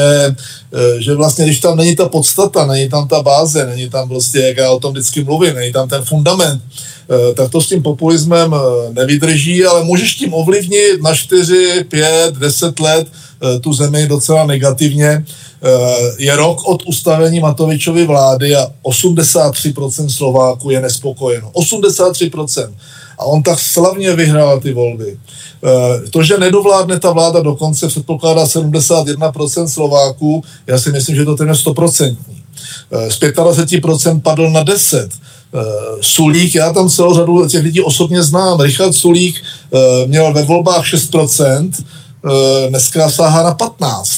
e, 0.73 1.03
že 1.03 1.15
vlastně, 1.15 1.45
když 1.45 1.61
tam 1.61 1.77
není 1.77 1.97
ta 1.97 2.09
podstata, 2.09 2.67
není 2.67 2.89
tam 2.89 3.09
ta 3.09 3.23
báze, 3.23 3.67
není 3.67 3.91
tam 3.91 4.09
prostě, 4.09 4.39
jak 4.39 4.57
já 4.57 4.71
o 4.71 4.81
tom 4.81 4.93
vždycky 4.93 5.25
mluvím, 5.25 5.55
není 5.55 5.73
tam 5.73 5.89
ten 5.89 6.03
fundament, 6.03 6.63
e, 6.63 7.35
tak 7.35 7.51
to 7.51 7.61
s 7.61 7.69
tím 7.69 7.83
populismem 7.83 8.55
e, 8.55 8.59
nevydrží, 8.93 9.65
ale 9.65 9.85
můžeš 9.85 10.15
tím 10.15 10.35
ovlivnit 10.35 11.03
na 11.03 11.15
4, 11.15 11.85
5, 11.89 12.35
10 12.35 12.81
let 12.81 13.07
tu 13.61 13.73
zemi 13.73 14.07
docela 14.07 14.47
negativně. 14.47 15.25
Je 16.19 16.37
rok 16.37 16.69
od 16.69 16.83
ustavení 16.87 17.41
Matovičovy 17.41 18.07
vlády 18.07 18.57
a 18.57 18.67
83% 18.85 20.09
Slováků 20.09 20.71
je 20.71 20.81
nespokojeno. 20.81 21.51
83%. 21.51 22.73
A 23.19 23.25
on 23.25 23.43
tak 23.43 23.61
slavně 23.61 24.17
vyhrál 24.17 24.61
ty 24.61 24.73
volby. 24.73 25.17
Eh, 25.65 26.11
to, 26.11 26.23
že 26.23 26.39
nedovládne 26.39 27.01
ta 27.01 27.13
vláda 27.13 27.41
dokonce, 27.41 27.89
předpokládá 27.89 28.47
71% 28.47 29.69
Slováků, 29.69 30.45
já 30.67 30.79
si 30.79 30.93
myslím, 30.93 31.17
že 31.17 31.25
to 31.25 31.37
téměř 31.37 31.59
100%. 31.59 32.17
Eh, 32.93 33.11
z 33.11 33.19
25% 33.19 34.21
padl 34.21 34.51
na 34.51 34.63
10. 34.63 35.11
Eh, 35.11 35.61
Sulík, 36.01 36.55
já 36.55 36.73
tam 36.73 36.89
celou 36.89 37.15
řadu 37.15 37.49
těch 37.49 37.63
lidí 37.63 37.81
osobně 37.81 38.23
znám. 38.23 38.61
Richard 38.61 38.93
Sulík 38.93 39.43
měl 40.07 40.33
ve 40.33 40.43
volbách 40.43 40.87
6%, 40.87 41.71
dneska 42.69 43.11
sáhá 43.11 43.43
na 43.43 43.55
15. 43.55 44.11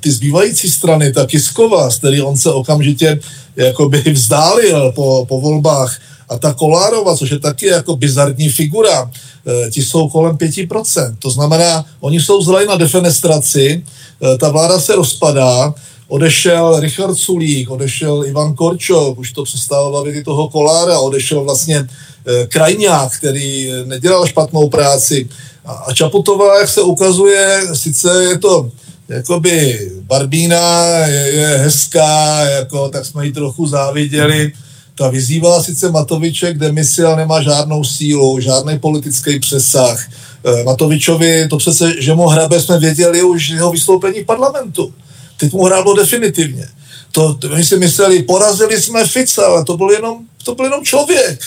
Ty 0.00 0.10
zbývající 0.10 0.70
strany, 0.70 1.12
ta 1.12 1.26
Kiskova, 1.26 1.90
z 1.90 1.98
který 1.98 2.22
on 2.22 2.36
se 2.36 2.50
okamžitě 2.50 3.20
jakoby 3.56 4.02
vzdálil 4.12 4.92
po, 4.92 5.26
po 5.28 5.40
volbách, 5.40 6.00
a 6.28 6.38
ta 6.38 6.52
Kolárova, 6.52 7.16
což 7.16 7.30
je 7.30 7.38
taky 7.38 7.66
jako 7.66 7.96
bizarní 7.96 8.48
figura, 8.48 9.10
Eh, 9.46 9.70
ti 9.70 9.82
jsou 9.82 10.08
kolem 10.08 10.36
5%. 10.36 11.16
To 11.18 11.30
znamená, 11.30 11.84
oni 12.00 12.20
jsou 12.20 12.42
zlej 12.42 12.66
na 12.66 12.76
defenestraci, 12.76 13.84
eh, 13.84 14.38
ta 14.38 14.48
vláda 14.48 14.80
se 14.80 14.96
rozpadá, 14.96 15.74
odešel 16.08 16.80
Richard 16.80 17.14
Sulík, 17.14 17.70
odešel 17.70 18.24
Ivan 18.26 18.54
Korčok, 18.54 19.18
už 19.18 19.32
to 19.32 19.44
přestalo 19.44 19.92
bavit 19.92 20.24
toho 20.24 20.48
Kolára, 20.48 20.98
odešel 20.98 21.44
vlastně 21.44 21.88
eh, 22.26 22.46
Krajňák, 22.46 23.16
který 23.16 23.70
nedělal 23.84 24.26
špatnou 24.26 24.68
práci. 24.68 25.28
A 25.64 25.94
Čaputová, 25.94 26.60
jak 26.60 26.68
se 26.68 26.82
ukazuje, 26.82 27.60
sice 27.72 28.24
je 28.24 28.38
to 28.38 28.70
jakoby 29.08 29.80
Barbína, 30.00 30.86
je, 31.06 31.32
je 31.32 31.46
hezká, 31.46 32.40
jako, 32.40 32.88
tak 32.88 33.06
jsme 33.06 33.26
ji 33.26 33.32
trochu 33.32 33.66
záviděli, 33.66 34.52
ta 34.94 35.08
vyzývala 35.08 35.62
sice 35.62 35.90
Matoviče 35.90 36.54
k 36.54 36.58
demisi, 36.58 37.02
ale 37.02 37.16
nemá 37.16 37.42
žádnou 37.42 37.84
sílu, 37.84 38.40
žádný 38.40 38.78
politický 38.78 39.40
přesah. 39.40 40.08
E, 40.44 40.64
Matovičovi, 40.64 41.48
to 41.48 41.56
přece, 41.56 42.02
že 42.02 42.14
mu 42.14 42.26
hrabe, 42.26 42.60
jsme 42.60 42.78
věděli 42.78 43.22
už 43.22 43.48
jeho 43.48 43.70
vystoupení 43.70 44.20
v 44.20 44.26
parlamentu. 44.26 44.94
Teď 45.36 45.52
mu 45.52 45.64
hrálo 45.64 45.96
definitivně. 45.96 46.68
To, 47.12 47.34
to 47.34 47.48
my 47.48 47.64
si 47.64 47.76
mysleli, 47.76 48.22
porazili 48.22 48.82
jsme 48.82 49.06
Fica, 49.06 49.46
ale 49.46 49.64
to 49.64 49.76
byl 49.76 49.90
jenom, 49.90 50.18
to 50.44 50.54
byl 50.54 50.64
jenom 50.64 50.84
člověk 50.84 51.40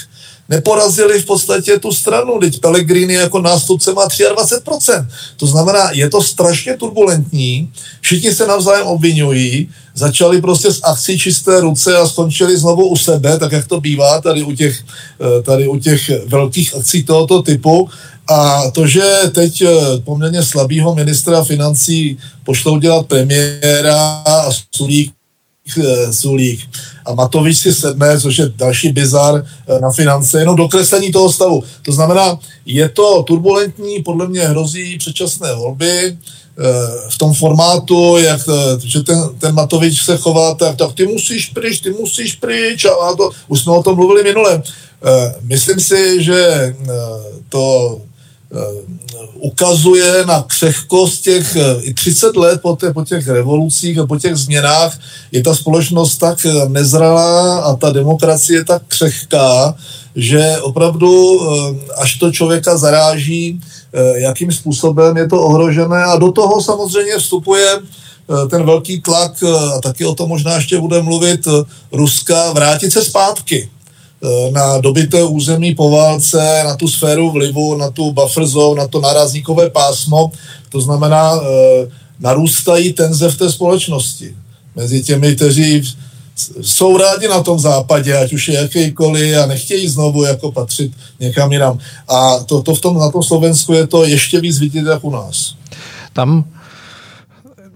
neporazili 0.49 1.21
v 1.21 1.25
podstatě 1.25 1.79
tu 1.79 1.91
stranu. 1.91 2.39
Teď 2.39 2.59
Pellegrini 2.59 3.13
jako 3.13 3.41
nástupce 3.41 3.93
má 3.93 4.07
23%. 4.07 5.07
To 5.37 5.47
znamená, 5.47 5.91
je 5.91 6.09
to 6.09 6.23
strašně 6.23 6.77
turbulentní, 6.77 7.71
všichni 8.01 8.33
se 8.33 8.47
navzájem 8.47 8.87
obvinují, 8.87 9.69
začali 9.95 10.41
prostě 10.41 10.73
s 10.73 10.79
akcí 10.83 11.19
čisté 11.19 11.61
ruce 11.61 11.97
a 11.97 12.07
skončili 12.07 12.57
znovu 12.57 12.87
u 12.87 12.97
sebe, 12.97 13.39
tak 13.39 13.51
jak 13.51 13.67
to 13.67 13.81
bývá 13.81 14.21
tady 14.21 14.43
u 14.43 14.55
těch, 14.55 14.83
eh, 15.21 15.41
tady 15.41 15.67
u 15.67 15.79
těch 15.79 16.11
velkých 16.27 16.75
akcí 16.75 17.03
tohoto 17.03 17.41
typu. 17.41 17.89
A 18.29 18.71
to, 18.71 18.87
že 18.87 19.03
teď 19.31 19.61
eh, 19.61 19.69
poměrně 20.03 20.43
slabýho 20.43 20.95
ministra 20.95 21.43
financí 21.43 22.17
pošlou 22.43 22.77
dělat 22.77 23.07
premiéra 23.07 24.23
a 24.25 24.49
Sulík 24.75 25.16
Sulík 26.11 26.69
a 27.05 27.13
Matovič 27.13 27.57
si 27.57 27.73
sedne, 27.73 28.19
což 28.19 28.37
je 28.37 28.51
další 28.55 28.89
bizar 28.91 29.45
eh, 29.67 29.79
na 29.79 29.91
finance, 29.91 30.39
jenom 30.39 30.55
dokreslení 30.55 31.11
toho 31.11 31.31
stavu. 31.31 31.63
To 31.81 31.91
znamená, 31.91 32.39
je 32.65 32.89
to 32.89 33.23
turbulentní, 33.23 34.03
podle 34.03 34.27
mě 34.27 34.47
hrozí 34.47 34.97
předčasné 34.97 35.55
volby, 35.55 35.89
eh, 35.97 36.13
v 37.09 37.17
tom 37.17 37.33
formátu, 37.33 38.17
jak, 38.17 38.41
že 38.83 39.03
ten, 39.03 39.29
ten 39.39 39.55
Matovič 39.55 40.03
se 40.03 40.17
chová, 40.17 40.55
tak, 40.55 40.75
tak 40.75 40.93
ty 40.93 41.07
musíš 41.07 41.45
pryč, 41.45 41.79
ty 41.79 41.89
musíš 41.89 42.35
pryč 42.35 42.85
a, 42.85 42.91
a 42.91 43.15
to, 43.15 43.29
už 43.47 43.61
jsme 43.61 43.71
o 43.73 43.83
tom 43.83 43.95
mluvili 43.95 44.23
minule. 44.23 44.63
Myslím 45.41 45.79
si, 45.79 46.23
že 46.23 46.73
to 47.49 48.01
ukazuje 49.33 50.25
na 50.25 50.43
křehkost 50.47 51.23
těch 51.23 51.57
i 51.81 51.93
30 51.93 52.35
let 52.35 52.61
po, 52.61 52.75
těch, 52.75 52.93
po 52.93 53.05
těch 53.05 53.27
revolucích 53.27 53.99
a 53.99 54.05
po 54.05 54.17
těch 54.17 54.35
změnách. 54.35 54.99
Je 55.31 55.43
ta 55.43 55.55
společnost 55.55 56.17
tak 56.17 56.45
nezralá 56.67 57.59
a 57.59 57.75
ta 57.75 57.89
demokracie 57.89 58.63
tak 58.63 58.81
křehká, 58.87 59.75
že 60.15 60.57
opravdu 60.61 61.41
až 61.97 62.15
to 62.15 62.31
člověka 62.31 62.77
zaráží, 62.77 63.61
jakým 64.13 64.51
způsobem 64.51 65.17
je 65.17 65.27
to 65.27 65.41
ohrožené. 65.41 66.03
A 66.03 66.17
do 66.17 66.31
toho 66.31 66.61
samozřejmě 66.61 67.17
vstupuje 67.17 67.79
ten 68.49 68.65
velký 68.65 69.01
tlak, 69.01 69.43
a 69.43 69.81
taky 69.81 70.05
o 70.05 70.15
tom 70.15 70.29
možná 70.29 70.55
ještě 70.55 70.79
bude 70.79 71.01
mluvit, 71.01 71.47
Ruska 71.91 72.51
vrátit 72.51 72.91
se 72.91 73.03
zpátky. 73.03 73.69
Eh, 73.69 73.76
na 74.51 74.77
dobité 74.77 75.23
území 75.23 75.75
po 75.75 75.89
válce, 75.89 76.63
na 76.63 76.75
tu 76.75 76.87
sféru 76.87 77.31
vlivu, 77.31 77.77
na 77.77 77.89
tu 77.89 78.13
buffer 78.13 78.45
zone, 78.45 78.81
na 78.81 78.87
to 78.87 79.01
narazníkové 79.01 79.69
pásmo. 79.69 80.31
To 80.69 80.81
znamená, 80.81 81.35
eh, 81.35 81.87
narůstají 82.19 82.93
tenze 82.93 83.29
v 83.29 83.37
té 83.37 83.51
společnosti 83.51 84.35
mezi 84.75 85.03
těmi, 85.03 85.35
kteří 85.35 85.83
jsou 86.61 86.97
rádi 86.97 87.27
na 87.27 87.43
tom 87.43 87.59
západě, 87.59 88.17
ať 88.17 88.33
už 88.33 88.47
je 88.47 88.55
jakýkoliv 88.55 89.37
a 89.37 89.45
nechtějí 89.45 89.87
znovu 89.87 90.23
jako 90.23 90.51
patřit 90.51 90.91
někam 91.19 91.51
jinam. 91.51 91.79
A 92.07 92.39
to, 92.39 92.61
to 92.61 92.75
v 92.75 92.81
tom, 92.81 92.97
na 92.97 93.11
tom 93.11 93.23
Slovensku 93.23 93.73
je 93.73 93.87
to 93.87 94.05
ještě 94.05 94.41
víc 94.41 94.59
vidět 94.59 94.85
jak 94.85 95.03
u 95.03 95.09
nás. 95.09 95.55
Tam 96.13 96.45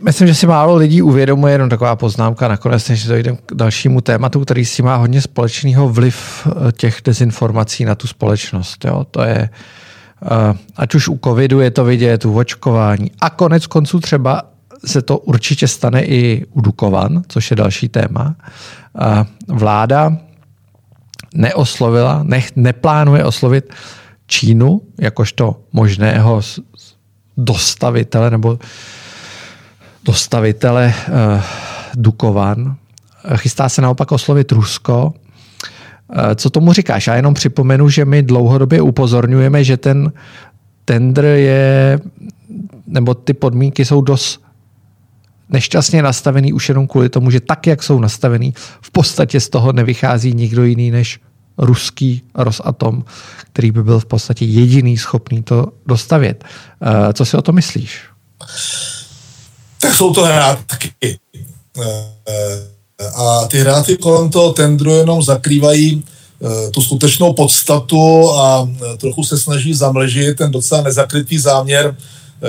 Myslím, 0.04 0.28
že 0.28 0.36
si 0.36 0.48
málo 0.48 0.76
lidí 0.76 1.02
uvědomuje, 1.02 1.54
jenom 1.54 1.70
taková 1.70 1.96
poznámka 1.96 2.48
nakonec, 2.48 2.90
než 2.90 3.06
dojdeme 3.06 3.38
k 3.46 3.54
dalšímu 3.54 4.02
tématu, 4.02 4.40
který 4.40 4.66
si 4.66 4.82
má 4.82 4.96
hodně 4.96 5.22
společného 5.22 5.90
vliv 5.90 6.48
eh, 6.48 6.72
těch 6.72 7.02
dezinformací 7.06 7.86
na 7.86 7.96
tu 7.96 8.08
společnost. 8.08 8.86
Jo? 8.86 9.06
To 9.12 9.24
je, 9.24 9.50
eh, 10.24 10.58
ať 10.76 10.96
už 10.96 11.08
u 11.08 11.20
covidu 11.24 11.60
je 11.60 11.72
to 11.72 11.86
vidět, 11.86 12.26
u 12.26 12.38
očkování 12.38 13.12
a 13.22 13.30
konec 13.30 13.68
konců 13.68 14.00
třeba 14.00 14.44
se 14.86 15.02
to 15.02 15.18
určitě 15.18 15.68
stane 15.68 16.04
i 16.04 16.46
u 16.52 16.62
Dukovan, 16.62 17.22
což 17.28 17.52
je 17.52 17.56
další 17.56 17.90
téma. 17.90 18.36
Eh, 19.02 19.26
vláda 19.48 20.18
neoslovila, 21.36 22.24
ne, 22.24 22.42
neplánuje 22.56 23.26
oslovit 23.26 23.74
Čínu 24.28 24.82
jakožto 25.00 25.56
možného 25.74 26.42
dostavitele 27.38 28.32
nebo 28.32 28.60
dostavitele 30.06 30.94
uh, 31.08 31.42
Dukovan. 31.96 32.76
Chystá 33.36 33.70
se 33.70 33.82
naopak 33.82 34.12
oslovit 34.12 34.52
Rusko. 34.52 35.14
Uh, 36.16 36.36
co 36.36 36.50
tomu 36.50 36.74
říkáš? 36.74 37.08
Já 37.08 37.16
jenom 37.16 37.34
připomenu, 37.34 37.90
že 37.90 38.06
my 38.06 38.24
dlouhodobě 38.24 38.82
upozorňujeme, 38.82 39.64
že 39.64 39.78
ten 39.78 40.12
tender 40.86 41.26
je, 41.26 42.00
nebo 42.88 43.14
ty 43.14 43.34
podmínky 43.34 43.86
jsou 43.86 44.02
dost 44.02 44.42
nešťastně 45.50 46.04
nastavený 46.04 46.54
už 46.54 46.70
jenom 46.70 46.88
kvůli 46.88 47.10
tomu, 47.10 47.32
že 47.32 47.40
tak, 47.40 47.68
jak 47.68 47.84
jsou 47.84 48.00
nastavený, 48.00 48.54
v 48.82 48.92
podstatě 48.92 49.40
z 49.40 49.50
toho 49.50 49.74
nevychází 49.74 50.34
nikdo 50.34 50.64
jiný 50.64 50.92
než 50.92 51.20
ruský 51.58 52.22
Rosatom, 52.36 53.04
který 53.52 53.72
by 53.72 53.84
byl 53.84 54.00
v 54.00 54.06
podstatě 54.06 54.46
jediný 54.46 54.98
schopný 54.98 55.44
to 55.44 55.68
dostavět. 55.86 56.44
Co 57.14 57.26
si 57.26 57.38
o 57.38 57.42
to 57.42 57.52
myslíš? 57.52 58.02
Tak 59.82 59.96
jsou 59.96 60.14
to 60.14 60.24
hrátky. 60.24 61.18
Eh, 61.80 63.12
a 63.16 63.48
ty 63.48 63.60
hrátky 63.60 63.98
kolem 63.98 64.30
toho 64.30 64.54
tendru 64.54 64.92
jenom 64.92 65.24
zakrývají 65.24 66.04
eh, 66.04 66.70
tu 66.70 66.82
skutečnou 66.82 67.34
podstatu 67.34 68.32
a 68.32 68.70
trochu 68.98 69.24
se 69.24 69.38
snaží 69.38 69.74
zamlžit 69.74 70.38
ten 70.38 70.52
docela 70.52 70.82
nezakrytý 70.82 71.38
záměr, 71.38 71.96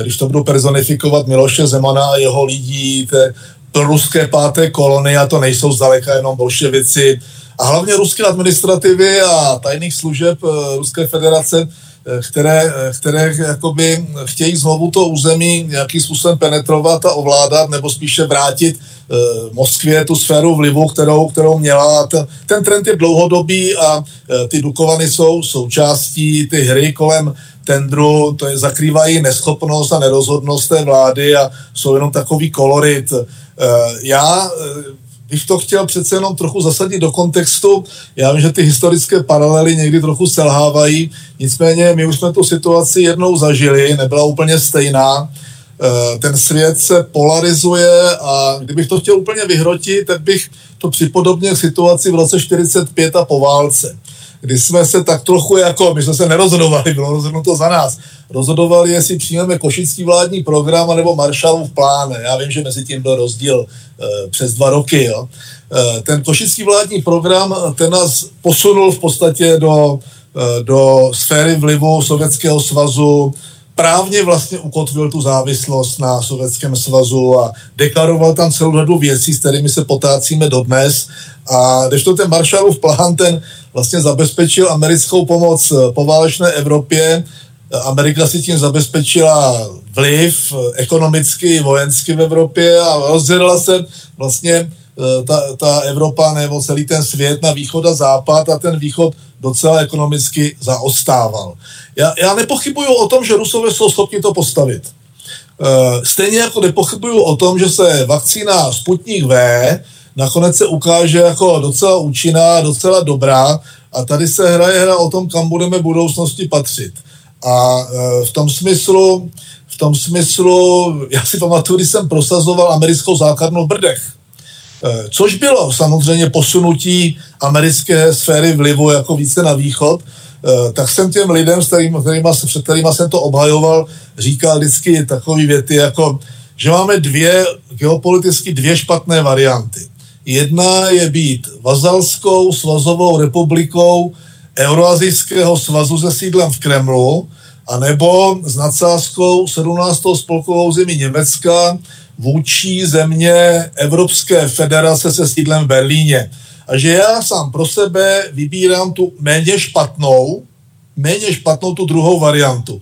když 0.03 0.17
to 0.17 0.27
budu 0.27 0.45
personifikovat 0.45 1.27
Miloše 1.27 1.67
Zemana 1.67 2.05
a 2.05 2.17
jeho 2.17 2.45
lidí, 2.45 3.07
té 3.07 3.35
ruské 3.75 4.29
páté 4.29 4.71
kolony, 4.71 5.17
a 5.17 5.27
to 5.27 5.41
nejsou 5.41 5.73
zdaleka 5.73 6.15
jenom 6.15 6.37
bolševici, 6.37 7.21
a 7.59 7.67
hlavně 7.67 7.97
ruské 7.97 8.23
administrativy 8.23 9.21
a 9.21 9.59
tajných 9.63 9.95
služeb 9.95 10.39
Ruské 10.77 11.07
federace, 11.07 11.69
které, 12.31 12.63
eh, 12.67 12.93
které 13.01 13.35
jakoby 13.39 14.07
chtějí 14.25 14.57
znovu 14.57 14.91
to 14.91 15.07
území 15.07 15.65
nějakým 15.69 16.01
způsobem 16.01 16.39
penetrovat 16.39 17.05
a 17.05 17.13
ovládat, 17.13 17.71
nebo 17.71 17.91
spíše 17.91 18.27
vrátit 18.27 18.77
eh, 18.79 19.15
Moskvě 19.53 20.05
tu 20.05 20.17
sféru 20.17 20.55
vlivu, 20.55 20.89
kterou, 20.89 21.29
kterou 21.29 21.59
měla. 21.59 22.07
Ten, 22.07 22.27
ten 22.47 22.65
trend 22.65 22.87
je 22.87 22.97
dlouhodobý 22.97 23.77
a 23.77 24.05
ty 24.49 24.63
Dukovany 24.63 25.11
jsou 25.11 25.43
součástí 25.43 26.47
ty 26.47 26.63
hry 26.63 26.93
kolem 26.93 27.35
tendru, 27.65 28.33
to 28.39 28.47
je 28.47 28.59
zakrývají 28.59 29.23
neschopnost 29.23 29.93
a 29.93 29.99
nerozhodnost 29.99 30.69
té 30.69 30.85
vlády 30.85 31.37
a 31.37 31.51
jsou 31.75 31.95
jenom 31.95 32.11
takový 32.11 32.51
kolorit. 32.51 33.13
Já 34.03 34.51
bych 35.33 35.47
to 35.47 35.59
chtěl 35.59 35.87
přece 35.87 36.17
jenom 36.17 36.37
trochu 36.37 36.61
zasadit 36.61 36.99
do 36.99 37.13
kontextu. 37.13 37.85
Já 38.17 38.33
vím, 38.33 38.41
že 38.41 38.53
ty 38.53 38.63
historické 38.63 39.23
paralely 39.23 39.77
někdy 39.77 40.01
trochu 40.01 40.27
selhávají, 40.27 41.11
nicméně 41.39 41.93
my 41.95 42.07
už 42.07 42.19
jsme 42.19 42.33
tu 42.33 42.45
situaci 42.45 43.03
jednou 43.03 43.37
zažili, 43.37 43.97
nebyla 43.97 44.25
úplně 44.25 44.61
stejná. 44.61 45.31
Eh, 45.83 46.19
ten 46.19 46.37
svět 46.37 46.79
se 46.79 47.03
polarizuje 47.03 48.17
a 48.21 48.59
kdybych 48.61 48.87
to 48.87 49.01
chtěl 49.01 49.17
úplně 49.19 49.45
vyhrotit, 49.45 50.07
tak 50.07 50.21
bych 50.21 50.51
to 50.79 50.91
připodobnil 50.91 51.57
situaci 51.57 52.11
v 52.11 52.15
roce 52.15 52.41
45 52.41 53.17
a 53.17 53.25
po 53.25 53.41
válce 53.41 53.97
kdy 54.43 54.59
jsme 54.59 54.87
se 54.87 55.05
tak 55.05 55.23
trochu 55.23 55.57
jako, 55.57 55.95
my 55.95 56.03
jsme 56.03 56.15
se 56.15 56.29
nerozhodovali, 56.29 56.95
bylo 56.95 57.13
rozhodnuto 57.13 57.57
za 57.57 57.69
nás, 57.69 57.99
rozhodovali, 58.31 58.91
jestli 58.91 59.19
přijmeme 59.19 59.59
košický 59.59 60.05
vládní 60.05 60.43
program 60.43 60.97
nebo 60.97 61.15
Marshallův 61.15 61.71
plán. 61.71 62.15
Já 62.23 62.37
vím, 62.37 62.51
že 62.51 62.63
mezi 62.63 62.85
tím 62.85 63.03
byl 63.03 63.17
rozdíl 63.17 63.67
e, 63.67 64.29
přes 64.29 64.55
dva 64.55 64.71
roky. 64.71 65.05
Jo. 65.05 65.29
E, 65.99 66.03
ten 66.03 66.23
košický 66.23 66.63
vládní 66.63 67.03
program, 67.03 67.55
ten 67.75 67.91
nás 67.91 68.27
posunul 68.43 68.93
v 68.93 68.99
podstatě 68.99 69.57
do, 69.59 69.99
e, 70.37 70.63
do 70.63 71.11
sféry 71.15 71.55
vlivu 71.55 72.03
Sovětského 72.03 72.61
svazu, 72.61 73.35
právně 73.75 74.25
vlastně 74.25 74.59
ukotvil 74.59 75.11
tu 75.11 75.21
závislost 75.21 75.99
na 75.99 76.23
Sovětském 76.23 76.77
svazu 76.77 77.41
a 77.41 77.53
deklaroval 77.77 78.35
tam 78.35 78.53
celou 78.53 78.77
řadu 78.77 78.99
věcí, 78.99 79.35
s 79.35 79.39
kterými 79.39 79.69
se 79.69 79.85
potácíme 79.85 80.49
dodnes. 80.49 81.09
A 81.51 81.89
když 81.89 82.05
to 82.05 82.15
ten 82.15 82.31
Marshallův 82.31 82.79
plán, 82.79 83.17
ten 83.17 83.43
vlastně 83.75 84.01
zabezpečil 84.01 84.73
americkou 84.73 85.27
pomoc 85.27 85.73
po 85.95 86.05
válečné 86.05 86.53
Evropě, 86.53 87.25
Amerika 87.85 88.27
si 88.27 88.43
tím 88.43 88.59
zabezpečila 88.59 89.69
vliv 89.95 90.53
ekonomicky, 90.75 91.61
vojensky 91.61 92.15
v 92.15 92.21
Evropě 92.21 92.81
a 92.81 92.97
rozdělila 92.97 93.61
se 93.61 93.85
vlastně 94.17 94.73
ta, 95.27 95.57
ta 95.57 95.81
Evropa 95.81 96.33
nebo 96.33 96.63
celý 96.63 96.85
ten 96.85 97.05
svět 97.05 97.43
na 97.43 97.53
východ 97.53 97.87
a 97.87 97.95
západ 97.95 98.49
a 98.49 98.59
ten 98.59 98.79
východ 98.79 99.15
docela 99.41 99.79
ekonomicky 99.79 100.57
zaostával. 100.61 101.55
Já, 101.97 102.15
já 102.23 102.35
nepochybuju 102.35 102.95
o 102.95 103.09
tom, 103.09 103.25
že 103.25 103.37
Rusové 103.37 103.71
jsou 103.71 103.91
schopni 103.91 104.21
to 104.21 104.35
postavit. 104.35 104.83
Stejně 106.03 106.39
jako 106.39 106.61
nepochybuju 106.61 107.23
o 107.23 107.37
tom, 107.37 107.59
že 107.59 107.69
se 107.69 108.07
vakcína 108.07 108.73
Sputnik 108.73 109.25
V 109.25 109.35
nakonec 110.17 110.57
se 110.57 110.67
ukáže 110.67 111.19
jako 111.19 111.59
docela 111.59 111.97
účinná, 111.97 112.61
docela 112.61 113.01
dobrá 113.01 113.61
a 113.93 114.05
tady 114.05 114.29
se 114.29 114.55
hraje 114.55 114.81
hra 114.81 114.97
o 114.97 115.11
tom, 115.11 115.29
kam 115.29 115.49
budeme 115.49 115.79
v 115.79 115.83
budoucnosti 115.83 116.49
patřit. 116.49 116.93
A 117.45 117.81
e, 117.81 118.25
v 118.25 118.33
tom 118.33 118.51
smyslu, 118.51 119.31
v 119.67 119.79
tom 119.79 119.95
smyslu, 119.95 121.07
já 121.11 121.25
si 121.25 121.39
pamatuju, 121.39 121.77
když 121.77 121.91
jsem 121.91 122.09
prosazoval 122.09 122.73
americkou 122.73 123.17
základnu 123.17 123.65
v 123.65 123.69
Brdech, 123.69 124.03
e, 124.85 125.05
což 125.11 125.35
bylo 125.35 125.73
samozřejmě 125.73 126.31
posunutí 126.31 127.19
americké 127.41 128.15
sféry 128.15 128.53
vlivu 128.53 128.91
jako 128.91 129.17
více 129.17 129.43
na 129.43 129.53
východ, 129.53 130.01
e, 130.01 130.73
tak 130.73 130.91
jsem 130.91 131.13
těm 131.13 131.31
lidem, 131.31 131.63
s 131.63 131.67
kterými, 131.67 132.01
kterýma, 132.01 132.33
před 132.33 132.63
kterými 132.63 132.89
jsem 132.93 133.11
to 133.11 133.21
obhajoval, 133.21 133.87
říkal 134.19 134.59
vždycky 134.59 135.07
takové 135.07 135.47
věty 135.47 135.75
jako, 135.75 136.19
že 136.57 136.71
máme 136.71 137.01
dvě, 137.01 137.47
geopoliticky 137.75 138.55
dvě 138.55 138.77
špatné 138.77 139.23
varianty. 139.23 139.81
Jedna 140.27 140.89
je 140.89 141.11
být 141.11 141.49
vazalskou 141.61 142.53
svazovou 142.53 143.21
republikou 143.21 144.13
Euroazijského 144.59 145.59
svazu 145.59 145.99
se 145.99 146.13
sídlem 146.13 146.51
v 146.51 146.59
Kremlu, 146.59 147.29
anebo 147.69 148.39
s 148.43 148.57
nadsázkou 148.57 149.47
17. 149.47 150.03
spolkovou 150.15 150.73
zemí 150.73 150.97
Německa 150.97 151.79
vůči 152.19 152.87
země 152.87 153.35
Evropské 153.75 154.49
federace 154.49 155.13
se 155.13 155.29
sídlem 155.29 155.65
v 155.65 155.67
Berlíně. 155.67 156.31
A 156.69 156.77
že 156.77 156.89
já 156.89 157.23
sám 157.23 157.53
pro 157.53 157.67
sebe 157.67 158.25
vybírám 158.33 158.93
tu 158.93 159.13
méně 159.21 159.61
špatnou, 159.61 160.43
méně 160.97 161.35
špatnou 161.35 161.75
tu 161.75 161.87
druhou 161.87 162.21
variantu. 162.21 162.81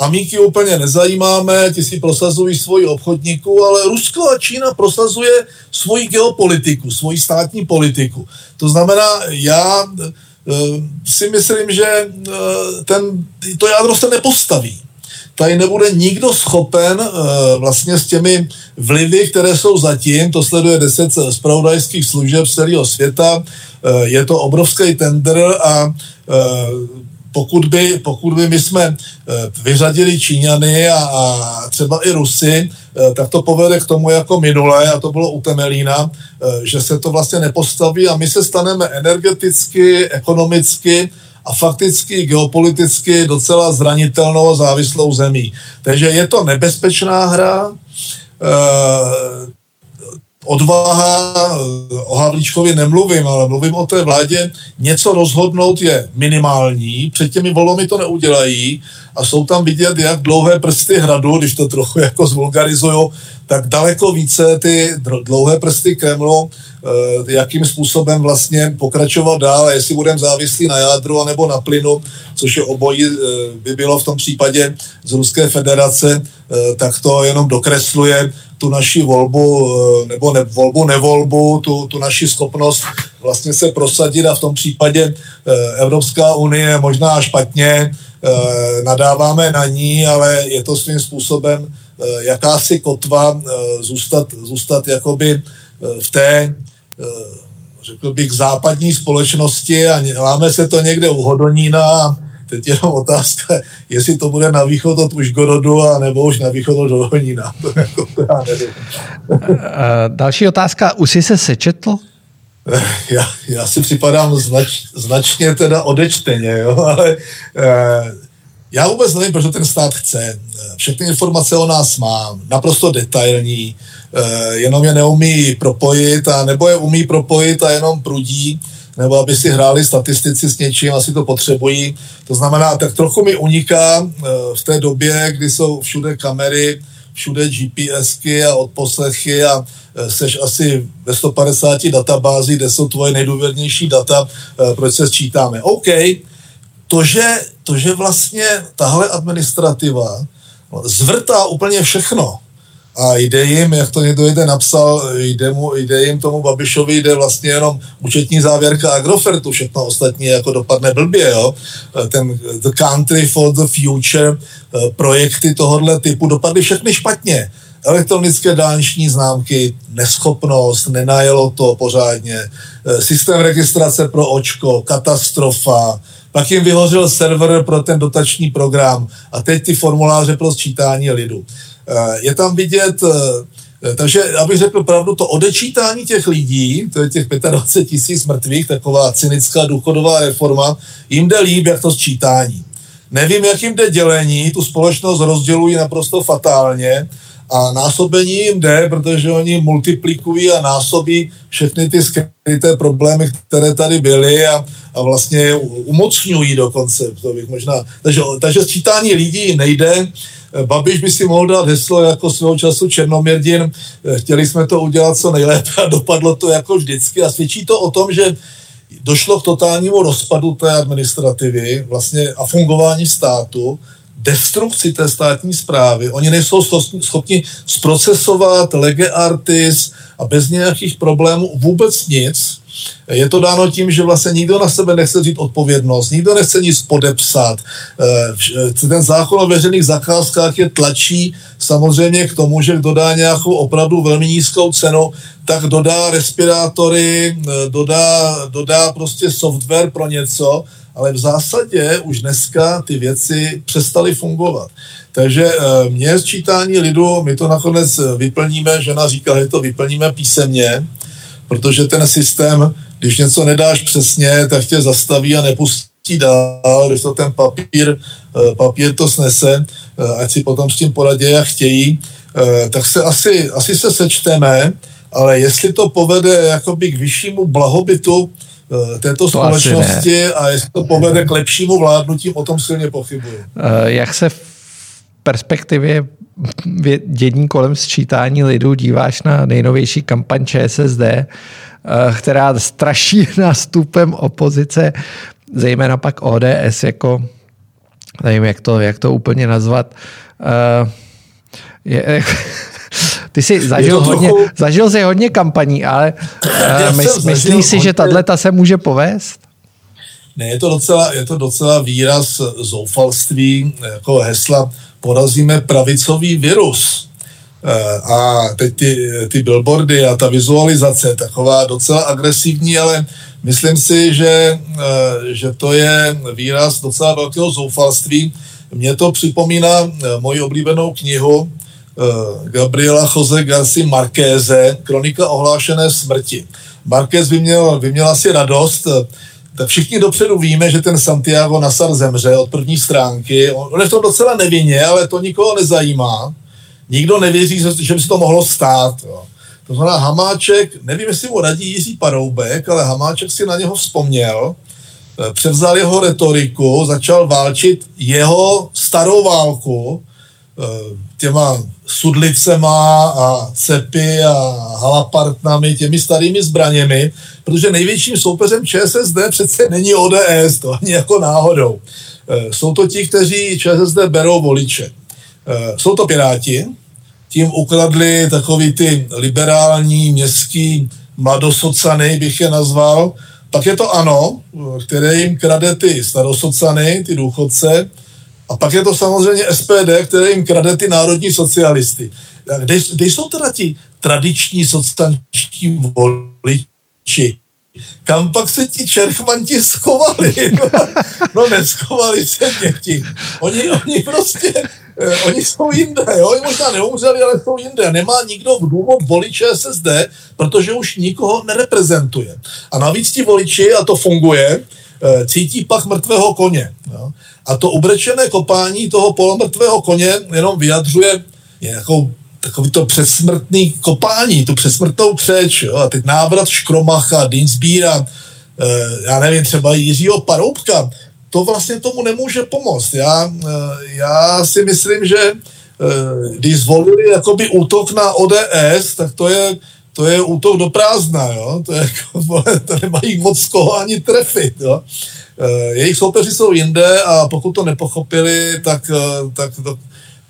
Amíky 0.00 0.38
úplně 0.38 0.78
nezajímáme, 0.78 1.72
ti 1.74 1.84
si 1.84 2.00
prosazují 2.00 2.58
svoji 2.58 2.86
obchodníku, 2.86 3.64
ale 3.64 3.84
Rusko 3.84 4.30
a 4.30 4.38
Čína 4.38 4.74
prosazuje 4.74 5.30
svoji 5.72 6.08
geopolitiku, 6.08 6.90
svoji 6.90 7.18
státní 7.20 7.66
politiku. 7.66 8.28
To 8.56 8.68
znamená, 8.68 9.20
já 9.28 9.84
uh, 9.84 10.06
si 11.04 11.30
myslím, 11.30 11.70
že 11.70 12.06
uh, 12.06 12.34
ten, 12.84 13.24
to 13.58 13.68
jádro 13.68 13.96
se 13.96 14.08
nepostaví. 14.08 14.80
tady 15.34 15.58
nebude 15.58 15.92
nikdo 15.92 16.32
schopen 16.32 17.00
vlastně 17.58 17.98
s 17.98 18.06
těmi 18.06 18.48
vlivy, 18.76 19.28
které 19.28 19.56
jsou 19.56 19.78
zatím, 19.78 20.32
to 20.32 20.42
sleduje 20.42 20.78
deset 20.78 21.12
spravodajských 21.30 22.06
služeb 22.06 22.46
z 22.46 22.54
celého 22.54 22.86
světa, 22.86 23.42
je 24.04 24.24
to 24.24 24.38
obrovský 24.38 24.94
tender 24.94 25.38
a 25.64 25.94
pokud 27.32 27.64
by, 27.64 28.00
pokud 28.04 28.34
by 28.34 28.48
my 28.48 28.60
jsme 28.60 28.96
vyřadili 29.62 30.20
Číňany 30.20 30.88
a, 30.88 30.96
a 30.96 31.68
třeba 31.70 32.06
i 32.06 32.10
Rusy, 32.10 32.70
tak 33.16 33.28
to 33.28 33.42
povede 33.42 33.80
k 33.80 33.86
tomu 33.86 34.10
jako 34.10 34.40
minule, 34.40 34.92
a 34.92 35.00
to 35.00 35.12
bylo 35.12 35.30
u 35.30 35.40
Temelína, 35.40 36.10
že 36.62 36.80
se 36.80 36.98
to 36.98 37.10
vlastně 37.10 37.38
nepostaví 37.38 38.08
a 38.08 38.16
my 38.16 38.26
se 38.26 38.44
staneme 38.44 38.86
energeticky, 38.86 40.08
ekonomicky 40.10 41.10
a 41.44 41.54
fakticky 41.54 42.26
geopoliticky 42.26 43.26
docela 43.26 43.72
zranitelnou 43.72 44.50
a 44.50 44.54
závislou 44.54 45.12
zemí. 45.12 45.52
Takže 45.82 46.06
je 46.06 46.26
to 46.26 46.44
nebezpečná 46.44 47.26
hra, 47.26 47.72
eh, 48.42 49.59
odvaha, 50.44 51.58
o 52.06 52.16
Havlíčkovi 52.16 52.74
nemluvím, 52.74 53.26
ale 53.26 53.48
mluvím 53.48 53.74
o 53.74 53.86
té 53.86 54.04
vládě, 54.04 54.50
něco 54.78 55.12
rozhodnout 55.12 55.82
je 55.82 56.08
minimální, 56.14 57.10
před 57.10 57.32
těmi 57.32 57.52
volami 57.52 57.86
to 57.86 57.98
neudělají 57.98 58.82
a 59.16 59.24
jsou 59.24 59.44
tam 59.44 59.64
vidět, 59.64 59.98
jak 59.98 60.22
dlouhé 60.22 60.58
prsty 60.58 60.98
hradu, 60.98 61.38
když 61.38 61.54
to 61.54 61.68
trochu 61.68 61.98
jako 61.98 62.26
zvulgarizuju, 62.26 63.12
tak 63.50 63.66
daleko 63.66 64.12
více 64.12 64.58
ty 64.58 64.94
dlouhé 65.22 65.58
prsty 65.58 65.96
Kremlu, 65.96 66.50
eh, 66.50 67.32
jakým 67.32 67.64
způsobem 67.64 68.22
vlastně 68.22 68.74
pokračovat 68.78 69.40
dál, 69.40 69.70
jestli 69.70 69.94
budeme 69.94 70.18
závislí 70.18 70.68
na 70.68 70.78
jádru 70.78 71.24
nebo 71.24 71.46
na 71.46 71.60
plynu, 71.60 72.02
což 72.34 72.56
je 72.56 72.62
obojí 72.62 73.04
eh, 73.06 73.10
by 73.62 73.76
bylo 73.76 73.98
v 73.98 74.04
tom 74.04 74.16
případě 74.16 74.74
z 75.04 75.12
Ruské 75.12 75.48
federace, 75.48 76.22
eh, 76.22 76.74
tak 76.74 77.00
to 77.00 77.24
jenom 77.24 77.48
dokresluje 77.48 78.32
tu 78.58 78.68
naši 78.68 79.02
volbu, 79.02 79.74
nebo 80.06 80.32
ne, 80.32 80.44
volbu, 80.44 80.84
nevolbu, 80.84 81.60
tu, 81.60 81.86
tu 81.86 81.98
naši 81.98 82.28
schopnost 82.28 82.84
vlastně 83.20 83.52
se 83.52 83.72
prosadit 83.72 84.26
a 84.26 84.34
v 84.34 84.40
tom 84.40 84.54
případě 84.54 85.14
Evropská 85.76 86.34
unie 86.34 86.78
možná 86.78 87.22
špatně, 87.22 87.90
nadáváme 88.84 89.52
na 89.52 89.66
ní, 89.66 90.06
ale 90.06 90.44
je 90.48 90.62
to 90.62 90.76
svým 90.76 91.00
způsobem 91.00 91.72
jakási 92.20 92.80
kotva 92.80 93.40
eh, 93.40 93.82
zůstat, 93.82 94.34
zůstat 94.42 94.88
jakoby 94.88 95.30
eh, 95.30 96.00
v 96.02 96.10
té, 96.10 96.54
řekl 97.82 98.12
bych, 98.12 98.32
západní 98.32 98.94
společnosti 98.94 99.88
a 99.88 100.02
máme 100.18 100.52
se 100.52 100.68
to 100.68 100.80
někde 100.80 101.10
u 101.10 101.22
Hodonína 101.22 101.84
a 101.84 102.16
teď 102.50 102.68
jenom 102.68 102.94
otázka, 102.94 103.54
jestli 103.88 104.16
to 104.16 104.28
bude 104.30 104.52
na 104.52 104.64
východ 104.64 104.98
od 104.98 105.12
Užgorodu 105.12 105.82
a 105.82 105.98
nebo 105.98 106.24
už 106.24 106.38
na 106.38 106.48
východ 106.48 106.78
od 106.78 106.90
Hodonína. 106.90 107.52
To 107.62 107.72
jako, 107.76 108.06
já 108.28 108.42
nevím. 108.46 108.68
Další 110.08 110.48
otázka, 110.48 110.98
už 110.98 111.10
jsi 111.10 111.22
se 111.22 111.38
sečetl? 111.38 111.96
Já, 113.10 113.26
já 113.48 113.66
si 113.66 113.80
připadám 113.80 114.36
znač, 114.36 114.82
značně 114.94 115.54
teda 115.54 115.82
odečteně, 115.82 116.58
jo, 116.58 116.76
ale 116.76 117.16
eh, 117.56 118.12
já 118.72 118.88
vůbec 118.88 119.14
nevím, 119.14 119.32
proč 119.32 119.44
ten 119.52 119.64
stát 119.64 119.94
chce. 119.94 120.40
Všechny 120.76 121.06
informace 121.06 121.56
o 121.56 121.66
nás 121.66 121.98
mám, 121.98 122.40
naprosto 122.48 122.92
detailní, 122.92 123.76
eh, 124.14 124.54
jenom 124.54 124.84
je 124.84 124.94
neumí 124.94 125.54
propojit 125.54 126.28
a 126.28 126.44
nebo 126.44 126.68
je 126.68 126.76
umí 126.76 127.04
propojit 127.04 127.62
a 127.62 127.70
jenom 127.70 128.02
prudí, 128.02 128.60
nebo 128.96 129.18
aby 129.18 129.36
si 129.36 129.50
hráli 129.50 129.84
statistici 129.84 130.48
s 130.48 130.58
něčím, 130.58 130.94
asi 130.94 131.12
to 131.12 131.24
potřebují. 131.24 131.94
To 132.26 132.34
znamená, 132.34 132.76
tak 132.76 132.94
trochu 132.94 133.24
mi 133.24 133.36
uniká 133.36 134.06
eh, 134.06 134.22
v 134.54 134.64
té 134.64 134.80
době, 134.80 135.32
kdy 135.36 135.50
jsou 135.50 135.80
všude 135.80 136.16
kamery, 136.16 136.80
všude 137.12 137.48
GPSky 137.48 138.44
a 138.44 138.54
odposlechy 138.54 139.44
a 139.44 139.64
eh, 139.94 140.10
seš 140.10 140.38
asi 140.42 140.88
ve 141.04 141.16
150 141.16 141.86
databází, 141.86 142.56
kde 142.56 142.70
jsou 142.70 142.88
tvoje 142.88 143.12
nejdůvěrnější 143.12 143.88
data, 143.88 144.28
proč 144.76 144.94
se 144.94 145.06
sčítáme. 145.06 145.62
OK, 145.62 145.86
to, 146.90 147.04
že, 147.04 147.40
to, 147.64 147.78
že 147.78 147.94
vlastně 147.94 148.46
tahle 148.76 149.08
administrativa 149.08 150.26
zvrtá 150.84 151.46
úplně 151.46 151.82
všechno 151.82 152.38
a 152.96 153.16
jde 153.16 153.44
jim, 153.44 153.72
jak 153.72 153.90
to 153.90 154.02
někdo 154.02 154.26
jde 154.26 154.46
napsal, 154.46 155.02
jde, 155.16 155.52
mu, 155.52 155.76
jde 155.76 156.04
jim 156.04 156.20
tomu 156.20 156.42
Babišovi, 156.42 157.02
jde 157.02 157.14
vlastně 157.14 157.50
jenom 157.50 157.80
účetní 158.00 158.40
závěrka 158.40 158.90
Agrofertu, 158.90 159.50
všechno 159.50 159.84
ostatní 159.84 160.26
jako 160.26 160.52
dopadne 160.52 160.94
blbě, 160.94 161.30
jo. 161.30 161.54
Ten 162.08 162.38
The 162.58 162.70
Country 162.76 163.26
for 163.26 163.54
the 163.54 163.66
Future 163.66 164.38
projekty 164.96 165.54
tohohle 165.54 166.00
typu 166.00 166.26
dopadly 166.26 166.62
všechny 166.62 166.94
špatně 166.94 167.50
elektronické 167.84 168.54
dálniční 168.54 169.08
známky, 169.08 169.74
neschopnost, 169.88 170.88
nenajelo 170.88 171.50
to 171.50 171.74
pořádně, 171.74 172.38
systém 173.00 173.40
registrace 173.40 174.08
pro 174.08 174.28
očko, 174.28 174.82
katastrofa, 174.82 176.00
pak 176.32 176.50
jim 176.50 176.64
vyhořel 176.64 177.08
server 177.08 177.62
pro 177.62 177.82
ten 177.82 177.98
dotační 177.98 178.50
program 178.50 179.08
a 179.32 179.42
teď 179.42 179.64
ty 179.64 179.74
formuláře 179.74 180.36
pro 180.36 180.52
sčítání 180.52 181.10
lidu. 181.10 181.44
Eh, 181.88 182.18
je 182.20 182.34
tam 182.34 182.56
vidět, 182.56 183.02
eh, 183.02 183.94
takže 183.94 184.32
abych 184.32 184.58
řekl 184.58 184.84
pravdu, 184.84 185.14
to 185.14 185.28
odečítání 185.28 186.04
těch 186.04 186.26
lidí, 186.26 186.90
to 186.92 187.02
je 187.02 187.10
těch 187.10 187.26
25 187.28 187.84
tisíc 187.84 188.26
mrtvých, 188.26 188.68
taková 188.68 189.12
cynická 189.12 189.66
důchodová 189.66 190.20
reforma, 190.20 190.76
jim 191.10 191.28
jde 191.28 191.40
líp, 191.40 191.66
jak 191.66 191.82
to 191.82 191.90
sčítání. 191.90 192.64
Nevím, 193.10 193.44
jak 193.44 193.62
jim 193.62 193.74
jde 193.74 193.90
dělení, 193.90 194.50
tu 194.50 194.64
společnost 194.64 195.20
rozdělují 195.20 195.76
naprosto 195.76 196.22
fatálně 196.22 197.08
a 197.50 197.72
násobení 197.72 198.32
jim 198.32 198.60
jde, 198.60 198.88
protože 198.88 199.32
oni 199.32 199.60
multiplikují 199.60 200.50
a 200.50 200.62
násobí 200.62 201.32
všechny 201.48 201.88
ty 201.88 202.02
skryté 202.02 202.76
problémy, 202.76 203.30
které 203.48 203.74
tady 203.74 204.00
byly 204.00 204.46
a, 204.46 204.64
a 204.94 205.02
vlastně 205.02 205.54
umocňují 205.84 206.56
dokonce. 206.56 207.04
To 207.22 207.32
bych 207.32 207.48
možná, 207.48 207.84
takže, 208.02 208.20
takže 208.40 208.62
sčítání 208.62 209.14
lidí 209.14 209.56
nejde. 209.56 210.08
Babiš 210.66 211.00
by 211.00 211.10
si 211.10 211.24
mohl 211.24 211.46
dát 211.46 211.68
heslo 211.68 212.02
jako 212.02 212.30
svého 212.30 212.58
času 212.58 212.88
Černoměrdin. 212.88 213.70
Chtěli 214.16 214.46
jsme 214.46 214.66
to 214.66 214.80
udělat 214.80 215.16
co 215.16 215.30
nejlépe 215.30 215.70
a 215.82 215.88
dopadlo 215.88 216.36
to 216.36 216.50
jako 216.50 216.76
vždycky. 216.76 217.22
A 217.22 217.32
svědčí 217.32 217.66
to 217.66 217.80
o 217.80 217.90
tom, 217.90 218.12
že 218.12 218.36
došlo 219.02 219.40
k 219.40 219.44
totálnímu 219.44 220.02
rozpadu 220.02 220.54
té 220.54 220.72
administrativy 220.72 221.86
vlastně 221.88 222.28
a 222.28 222.46
fungování 222.46 223.06
státu 223.06 223.78
destrukci 224.22 224.92
té 224.92 225.08
státní 225.08 225.54
zprávy. 225.54 226.10
Oni 226.10 226.30
nejsou 226.30 226.62
schopni 227.00 227.42
zprocesovat 227.66 228.74
lege 228.74 229.10
artis 229.10 229.92
a 230.18 230.24
bez 230.24 230.48
nějakých 230.48 230.96
problémů 230.96 231.52
vůbec 231.54 232.08
nic. 232.08 232.60
Je 233.10 233.28
to 233.28 233.40
dáno 233.40 233.70
tím, 233.70 233.90
že 233.90 234.02
vlastně 234.02 234.32
nikdo 234.32 234.58
na 234.58 234.68
sebe 234.68 234.96
nechce 234.96 235.20
vzít 235.20 235.38
odpovědnost, 235.38 236.10
nikdo 236.10 236.34
nechce 236.34 236.60
nic 236.60 236.82
podepsat. 236.82 237.58
Eh, 238.00 238.88
ten 238.88 239.02
zákon 239.02 239.40
o 239.40 239.46
veřejných 239.46 239.84
zakázkách 239.84 240.58
je 240.58 240.70
tlačí 240.70 241.34
samozřejmě 241.58 242.28
k 242.28 242.34
tomu, 242.34 242.62
že 242.62 242.76
kdo 242.76 242.94
dá 242.94 243.14
nějakou 243.14 243.54
opravdu 243.54 244.02
velmi 244.02 244.28
nízkou 244.28 244.72
cenu, 244.72 245.12
tak 245.44 245.62
dodá 245.62 246.10
respirátory, 246.10 247.36
eh, 247.36 247.70
dodá, 247.70 248.36
dodá 248.50 248.92
prostě 248.92 249.30
software 249.30 249.90
pro 249.90 250.08
něco, 250.08 250.64
ale 251.00 251.12
v 251.12 251.18
zásadě 251.18 251.98
už 252.04 252.20
dneska 252.20 252.82
ty 252.82 252.98
věci 252.98 253.62
přestaly 253.64 254.14
fungovat. 254.14 254.70
Takže 255.12 255.44
eh, 255.44 255.88
mě 255.88 256.18
sčítání 256.18 256.78
lidu, 256.78 257.22
my 257.22 257.36
to 257.36 257.48
nakonec 257.48 258.00
vyplníme, 258.16 258.82
žena 258.82 259.08
říká, 259.08 259.40
že 259.40 259.46
to 259.46 259.60
vyplníme 259.60 260.12
písemně, 260.12 260.86
protože 261.48 261.84
ten 261.84 262.06
systém, 262.06 262.74
když 262.98 263.18
něco 263.18 263.44
nedáš 263.44 263.82
přesně, 263.82 264.48
tak 264.48 264.64
tě 264.64 264.82
zastaví 264.82 265.36
a 265.36 265.42
nepustí 265.42 266.18
dál, 266.18 266.88
když 266.88 267.02
to 267.02 267.14
ten 267.14 267.32
papír, 267.32 267.96
eh, 267.96 268.54
papír 268.54 268.94
to 268.94 269.08
snese, 269.08 269.64
eh, 269.64 270.22
ať 270.22 270.30
si 270.30 270.42
potom 270.42 270.70
s 270.70 270.76
tím 270.76 270.92
poradí, 270.92 271.30
jak 271.30 271.46
chtějí, 271.46 271.98
tak 272.70 272.86
se 272.86 273.02
asi, 273.02 273.50
asi 273.50 273.78
se 273.78 273.90
sečteme, 273.90 274.72
ale 275.12 275.40
jestli 275.40 275.72
to 275.72 275.88
povede 275.88 276.34
jakoby 276.46 276.92
k 276.92 276.98
vyššímu 276.98 277.46
blahobytu 277.46 278.30
Eh, 278.30 278.59
této 279.00 279.24
to 279.24 279.28
společnosti 279.28 280.26
a 280.26 280.48
jestli 280.48 280.70
to 280.72 280.84
povede 280.84 281.24
k 281.24 281.30
lepšímu 281.30 281.78
vládnutí, 281.78 282.30
o 282.30 282.44
tom 282.44 282.58
silně 282.58 282.90
pochybuji. 282.90 283.44
Eh, 283.56 283.92
jak 283.92 284.14
se 284.14 284.28
v 284.28 284.40
perspektivě 285.22 286.06
dění 287.06 287.48
kolem 287.48 287.76
sčítání 287.76 288.44
lidů 288.44 288.74
díváš 288.74 289.22
na 289.22 289.46
nejnovější 289.46 290.02
kampaň 290.02 290.46
ČSSD, 290.46 291.00
eh, 291.00 291.26
která 292.18 292.58
straší 292.58 293.28
nástupem 293.36 294.14
opozice, 294.14 294.92
zejména 295.54 295.96
pak 295.96 296.22
ODS, 296.22 296.82
jako 296.82 297.24
nevím, 298.24 298.44
jak 298.44 298.60
to, 298.60 298.80
jak 298.80 298.98
to 298.98 299.12
úplně 299.12 299.46
nazvat, 299.46 299.94
je, 301.84 302.22
ty 303.32 303.42
jsi 303.42 303.68
zažil, 303.68 304.00
hodně, 304.00 304.28
trochu... 304.28 304.44
zažil 304.58 304.90
jsi 304.90 305.02
hodně 305.02 305.30
kampaní, 305.30 305.84
ale 305.84 306.12
uh, 306.90 306.96
mys, 306.96 307.24
myslíš 307.24 307.66
si, 307.66 307.80
že 307.80 307.92
tahle 307.92 308.24
se 308.34 308.50
může 308.50 308.78
povést? 308.78 309.40
Ne, 310.36 310.48
je 310.48 310.58
to 310.58 310.68
docela, 310.68 311.12
je 311.12 311.24
to 311.26 311.38
docela 311.38 311.82
výraz 311.82 312.40
zoufalství, 312.58 313.74
jako 313.92 314.18
hesla 314.18 314.70
porazíme 315.00 315.60
pravicový 315.60 316.36
virus. 316.36 317.10
Eh, 317.64 318.00
a 318.12 318.48
teď 318.56 318.76
ty, 318.76 319.10
ty 319.28 319.42
billboardy 319.42 320.06
a 320.06 320.16
ta 320.16 320.28
vizualizace 320.28 321.16
taková 321.16 321.64
docela 321.64 322.00
agresivní, 322.00 322.78
ale 322.78 323.06
myslím 323.42 323.76
si, 323.76 324.14
že, 324.14 324.60
eh, 324.78 325.34
že 325.34 325.52
to 325.52 325.72
je 325.72 326.20
výraz 326.34 326.80
docela 326.80 327.14
velkého 327.14 327.50
zoufalství. 327.50 328.32
Mně 328.74 328.96
to 328.96 329.12
připomíná 329.12 329.68
eh, 329.68 329.90
moji 330.20 330.40
oblíbenou 330.40 330.94
knihu 330.94 331.52
Gabriela 332.44 333.12
Jose 333.16 333.44
Garci 333.44 333.86
Markéze, 333.86 334.78
Kronika 334.82 335.28
ohlášené 335.28 335.90
smrti. 335.90 336.46
Marquez 336.84 337.28
by 337.28 337.40
měl, 337.40 337.78
by 337.80 337.92
měl 337.92 338.08
asi 338.08 338.32
radost, 338.32 338.86
tak 339.56 339.68
všichni 339.68 340.00
dopředu 340.00 340.38
víme, 340.38 340.70
že 340.70 340.82
ten 340.82 340.98
Santiago 340.98 341.60
Nasar 341.60 341.94
zemře 341.94 342.36
od 342.36 342.50
první 342.50 342.78
stránky. 342.78 343.52
On 343.52 343.80
je 343.80 343.86
v 343.86 343.90
tom 343.90 344.02
docela 344.02 344.36
nevinně, 344.36 344.84
ale 344.84 345.08
to 345.08 345.20
nikoho 345.20 345.54
nezajímá. 345.56 346.34
Nikdo 346.88 347.20
nevěří, 347.20 347.64
že 347.80 347.94
by 347.94 348.00
se 348.00 348.08
to 348.08 348.18
mohlo 348.18 348.44
stát. 348.44 348.94
Jo. 349.06 349.22
To 349.66 349.74
znamená, 349.74 349.96
Hamáček, 349.96 350.82
nevím, 350.82 351.08
jestli 351.08 351.28
mu 351.28 351.40
radí 351.40 351.72
Jiří 351.72 351.96
Paroubek, 351.96 352.68
ale 352.68 352.84
Hamáček 352.84 353.30
si 353.30 353.46
na 353.46 353.56
něho 353.56 353.74
vzpomněl, 353.74 354.54
eh, 355.20 355.32
převzal 355.32 355.76
jeho 355.76 356.00
retoriku, 356.00 356.84
začal 356.86 357.28
válčit 357.28 357.90
jeho 357.98 358.70
starou 358.74 359.24
válku 359.24 360.02
eh, 360.04 360.09
těma 361.16 361.62
sudlicema 361.86 363.04
a 363.08 363.50
cepy 363.54 364.22
a 364.22 364.32
halapartnami, 364.80 365.74
těmi 365.74 365.98
starými 365.98 366.42
zbraněmi, 366.42 367.12
protože 367.44 367.70
největším 367.70 368.16
soupeřem 368.16 368.66
ČSSD 368.66 369.16
přece 369.30 369.68
není 369.70 369.94
ODS, 369.94 370.58
to 370.60 370.72
ani 370.82 370.92
jako 370.92 371.20
náhodou. 371.20 371.80
Eh, 372.28 372.46
jsou 372.50 372.72
to 372.72 372.86
ti, 372.86 373.06
kteří 373.06 373.58
ČSSD 373.58 373.98
berou 374.08 374.42
voliče. 374.42 374.90
Jsou 375.76 375.94
to 375.94 376.06
Piráti, 376.06 376.66
tím 377.28 377.50
ukradli 377.54 378.30
takový 378.30 378.72
ty 378.72 379.06
liberální 379.10 380.12
městský 380.12 380.90
mladosocany, 381.16 382.16
bych 382.18 382.40
je 382.40 382.50
nazval. 382.50 383.12
Pak 383.50 383.66
je 383.66 383.76
to 383.76 383.94
ANO, 383.94 384.40
které 384.86 385.14
jim 385.14 385.38
krade 385.38 385.76
ty 385.76 386.04
starosocany, 386.04 387.04
ty 387.06 387.16
důchodce. 387.16 387.90
A 388.50 388.56
pak 388.56 388.72
je 388.72 388.84
to 388.84 388.94
samozřejmě 388.94 389.44
SPD, 389.52 389.90
které 390.04 390.30
jim 390.30 390.46
krade 390.46 390.76
ty 390.76 390.88
národní 390.88 391.32
socialisty. 391.32 392.10
Kde, 392.58 392.80
kde 392.92 393.06
jsou 393.06 393.28
teda 393.28 393.52
ti 393.52 393.76
tradiční 394.00 394.64
socialističtí 394.64 395.78
voliči? 395.96 397.38
Kam 398.04 398.32
pak 398.32 398.48
se 398.48 398.66
ti 398.66 398.88
čerchmanti 398.88 399.62
schovali? 399.62 400.34
No, 401.34 401.48
neschovali 401.48 402.26
se 402.26 402.52
někdy. 402.64 403.02
Oni, 403.40 403.70
oni 403.70 404.02
prostě 404.02 404.52
eh, 405.00 405.16
oni 405.16 405.44
jsou 405.44 405.72
jinde, 405.72 406.02
jo? 406.18 406.28
Oni 406.28 406.40
možná 406.40 406.70
neumřeli, 406.70 407.22
ale 407.22 407.40
jsou 407.40 407.58
jinde. 407.58 407.92
Nemá 407.92 408.22
nikdo 408.28 408.58
v 408.58 408.68
důvod 408.68 408.98
voliče 409.02 409.44
SSD, 409.54 409.86
protože 410.36 410.72
už 410.72 410.96
nikoho 410.96 411.44
nereprezentuje. 411.44 412.36
A 412.72 412.78
navíc 412.78 413.12
ti 413.12 413.22
voliči, 413.22 413.74
a 413.74 413.84
to 413.84 413.96
funguje, 413.96 414.60
eh, 415.02 415.26
cítí 415.26 415.64
pach 415.64 415.86
mrtvého 415.86 416.34
koně. 416.34 416.74
Jo? 416.92 417.12
A 417.46 417.56
to 417.56 417.70
ubrečené 417.70 418.28
kopání 418.28 418.90
toho 418.90 419.12
polomrtvého 419.12 419.82
koně 419.82 420.14
jenom 420.34 420.58
vyjadřuje 420.58 421.24
nějakou 421.60 422.10
takový 422.40 422.70
to 422.70 422.86
předsmrtný 422.86 423.70
kopání, 423.70 424.44
tu 424.44 424.54
předsmrtnou 424.54 425.14
křeč, 425.14 425.62
jo? 425.62 425.76
a 425.76 425.88
teď 425.88 426.04
návrat 426.04 426.48
Škromacha, 426.48 427.26
Dinsbíra, 427.26 428.06
eh, 428.60 428.66
já 429.04 429.20
nevím, 429.20 429.44
třeba 429.44 429.74
Jiřího 429.74 430.20
Paroubka, 430.20 430.90
to 431.30 431.44
vlastně 431.44 431.80
tomu 431.80 432.02
nemůže 432.02 432.42
pomoct. 432.42 432.94
Já, 432.94 433.32
eh, 433.48 433.48
já 433.94 434.44
si 434.44 434.64
myslím, 434.64 435.06
že 435.06 435.18
eh, 435.18 436.36
když 436.36 436.60
zvolili 436.60 437.10
jakoby 437.10 437.48
útok 437.48 437.92
na 437.92 438.12
ODS, 438.12 438.94
tak 438.96 439.14
to 439.14 439.28
je, 439.28 439.56
to 439.92 440.06
je 440.06 440.20
útok 440.20 440.56
do 440.56 440.70
prázdna, 440.70 441.32
jo? 441.32 441.62
To, 441.66 441.72
je, 441.72 441.80
jako, 441.80 442.42
to 442.64 442.74
nemají 442.82 443.18
moc 443.18 443.48
koho 443.48 443.78
ani 443.78 444.00
trefit. 444.00 444.54
Jo? 444.60 444.82
Jejich 445.72 445.96
soupeři 445.96 446.30
jsou 446.30 446.52
jinde 446.52 447.02
a 447.02 447.28
pokud 447.28 447.52
to 447.52 447.64
nepochopili, 447.64 448.60
tak, 448.64 448.90
tak 449.34 449.54
to, 449.64 449.78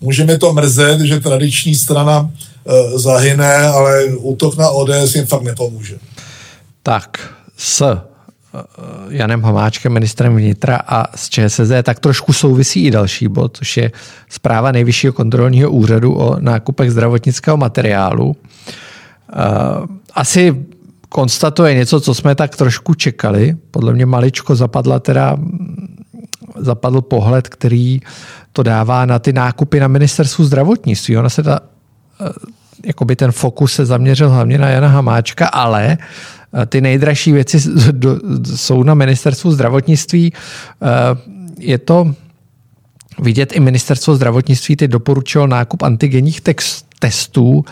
můžeme 0.01 0.39
to 0.39 0.53
mrzet, 0.53 1.01
že 1.01 1.21
tradiční 1.21 1.75
strana 1.75 2.31
zahyne, 2.95 3.57
ale 3.57 4.05
útok 4.05 4.57
na 4.57 4.71
ODS 4.71 5.15
jim 5.15 5.27
fakt 5.27 5.43
nepomůže. 5.43 5.99
Tak, 6.83 7.35
s 7.57 8.01
Eh, 8.55 8.63
Janem 9.09 9.43
Hamáčkem, 9.43 9.93
ministrem 9.93 10.37
vnitra 10.37 10.77
a 10.87 11.17
z 11.17 11.29
ČSSD, 11.29 11.73
tak 11.83 12.01
trošku 12.01 12.33
souvisí 12.33 12.85
i 12.85 12.91
další 12.91 13.29
bod, 13.29 13.57
což 13.57 13.77
je 13.77 13.93
zpráva 14.29 14.73
Nejvyššího 14.73 15.13
kontrolního 15.13 15.71
úřadu 15.71 16.19
o 16.19 16.41
nákupech 16.41 16.91
zdravotnického 16.91 17.57
materiálu. 17.57 18.37
Eh, 19.33 19.87
asi 20.15 20.67
konstatuje 21.09 21.75
něco, 21.75 22.01
co 22.01 22.15
jsme 22.15 22.35
tak 22.35 22.57
trošku 22.57 22.95
čekali. 22.95 23.57
Podle 23.71 23.93
mě 23.93 24.07
maličko 24.07 24.57
zapadla 24.57 24.99
teda 24.99 25.37
zapadl 26.57 27.01
pohled, 27.01 27.49
který 27.49 28.01
to 28.53 28.63
dává 28.63 29.07
na 29.07 29.19
ty 29.19 29.33
nákupy 29.33 29.81
na 29.81 29.89
ministerstvu 29.89 30.45
zdravotnictví. 30.45 31.17
Ona 31.17 31.29
se 31.29 31.43
ta, 31.43 31.61
eh, 32.21 32.29
jakoby 32.85 33.17
ten 33.17 33.33
fokus 33.33 33.73
se 33.73 33.87
zaměřil 33.87 34.31
hlavně 34.31 34.59
na 34.59 34.69
Jana 34.69 34.89
Hamáčka, 34.89 35.47
ale 35.47 35.99
ty 36.67 36.81
nejdražší 36.81 37.33
věci 37.33 37.61
jsou 38.55 38.83
na 38.83 38.95
ministerstvu 38.95 39.53
zdravotnictví. 39.53 40.33
Eh, 40.33 40.87
je 41.59 41.79
to 41.79 42.15
vidět 43.19 43.53
i 43.53 43.61
ministerstvo 43.61 44.17
zdravotnictví 44.17 44.77
teď 44.77 44.91
doporučilo 44.91 45.47
nákup 45.47 45.83
antigenních 45.83 46.41
testů 47.01 47.65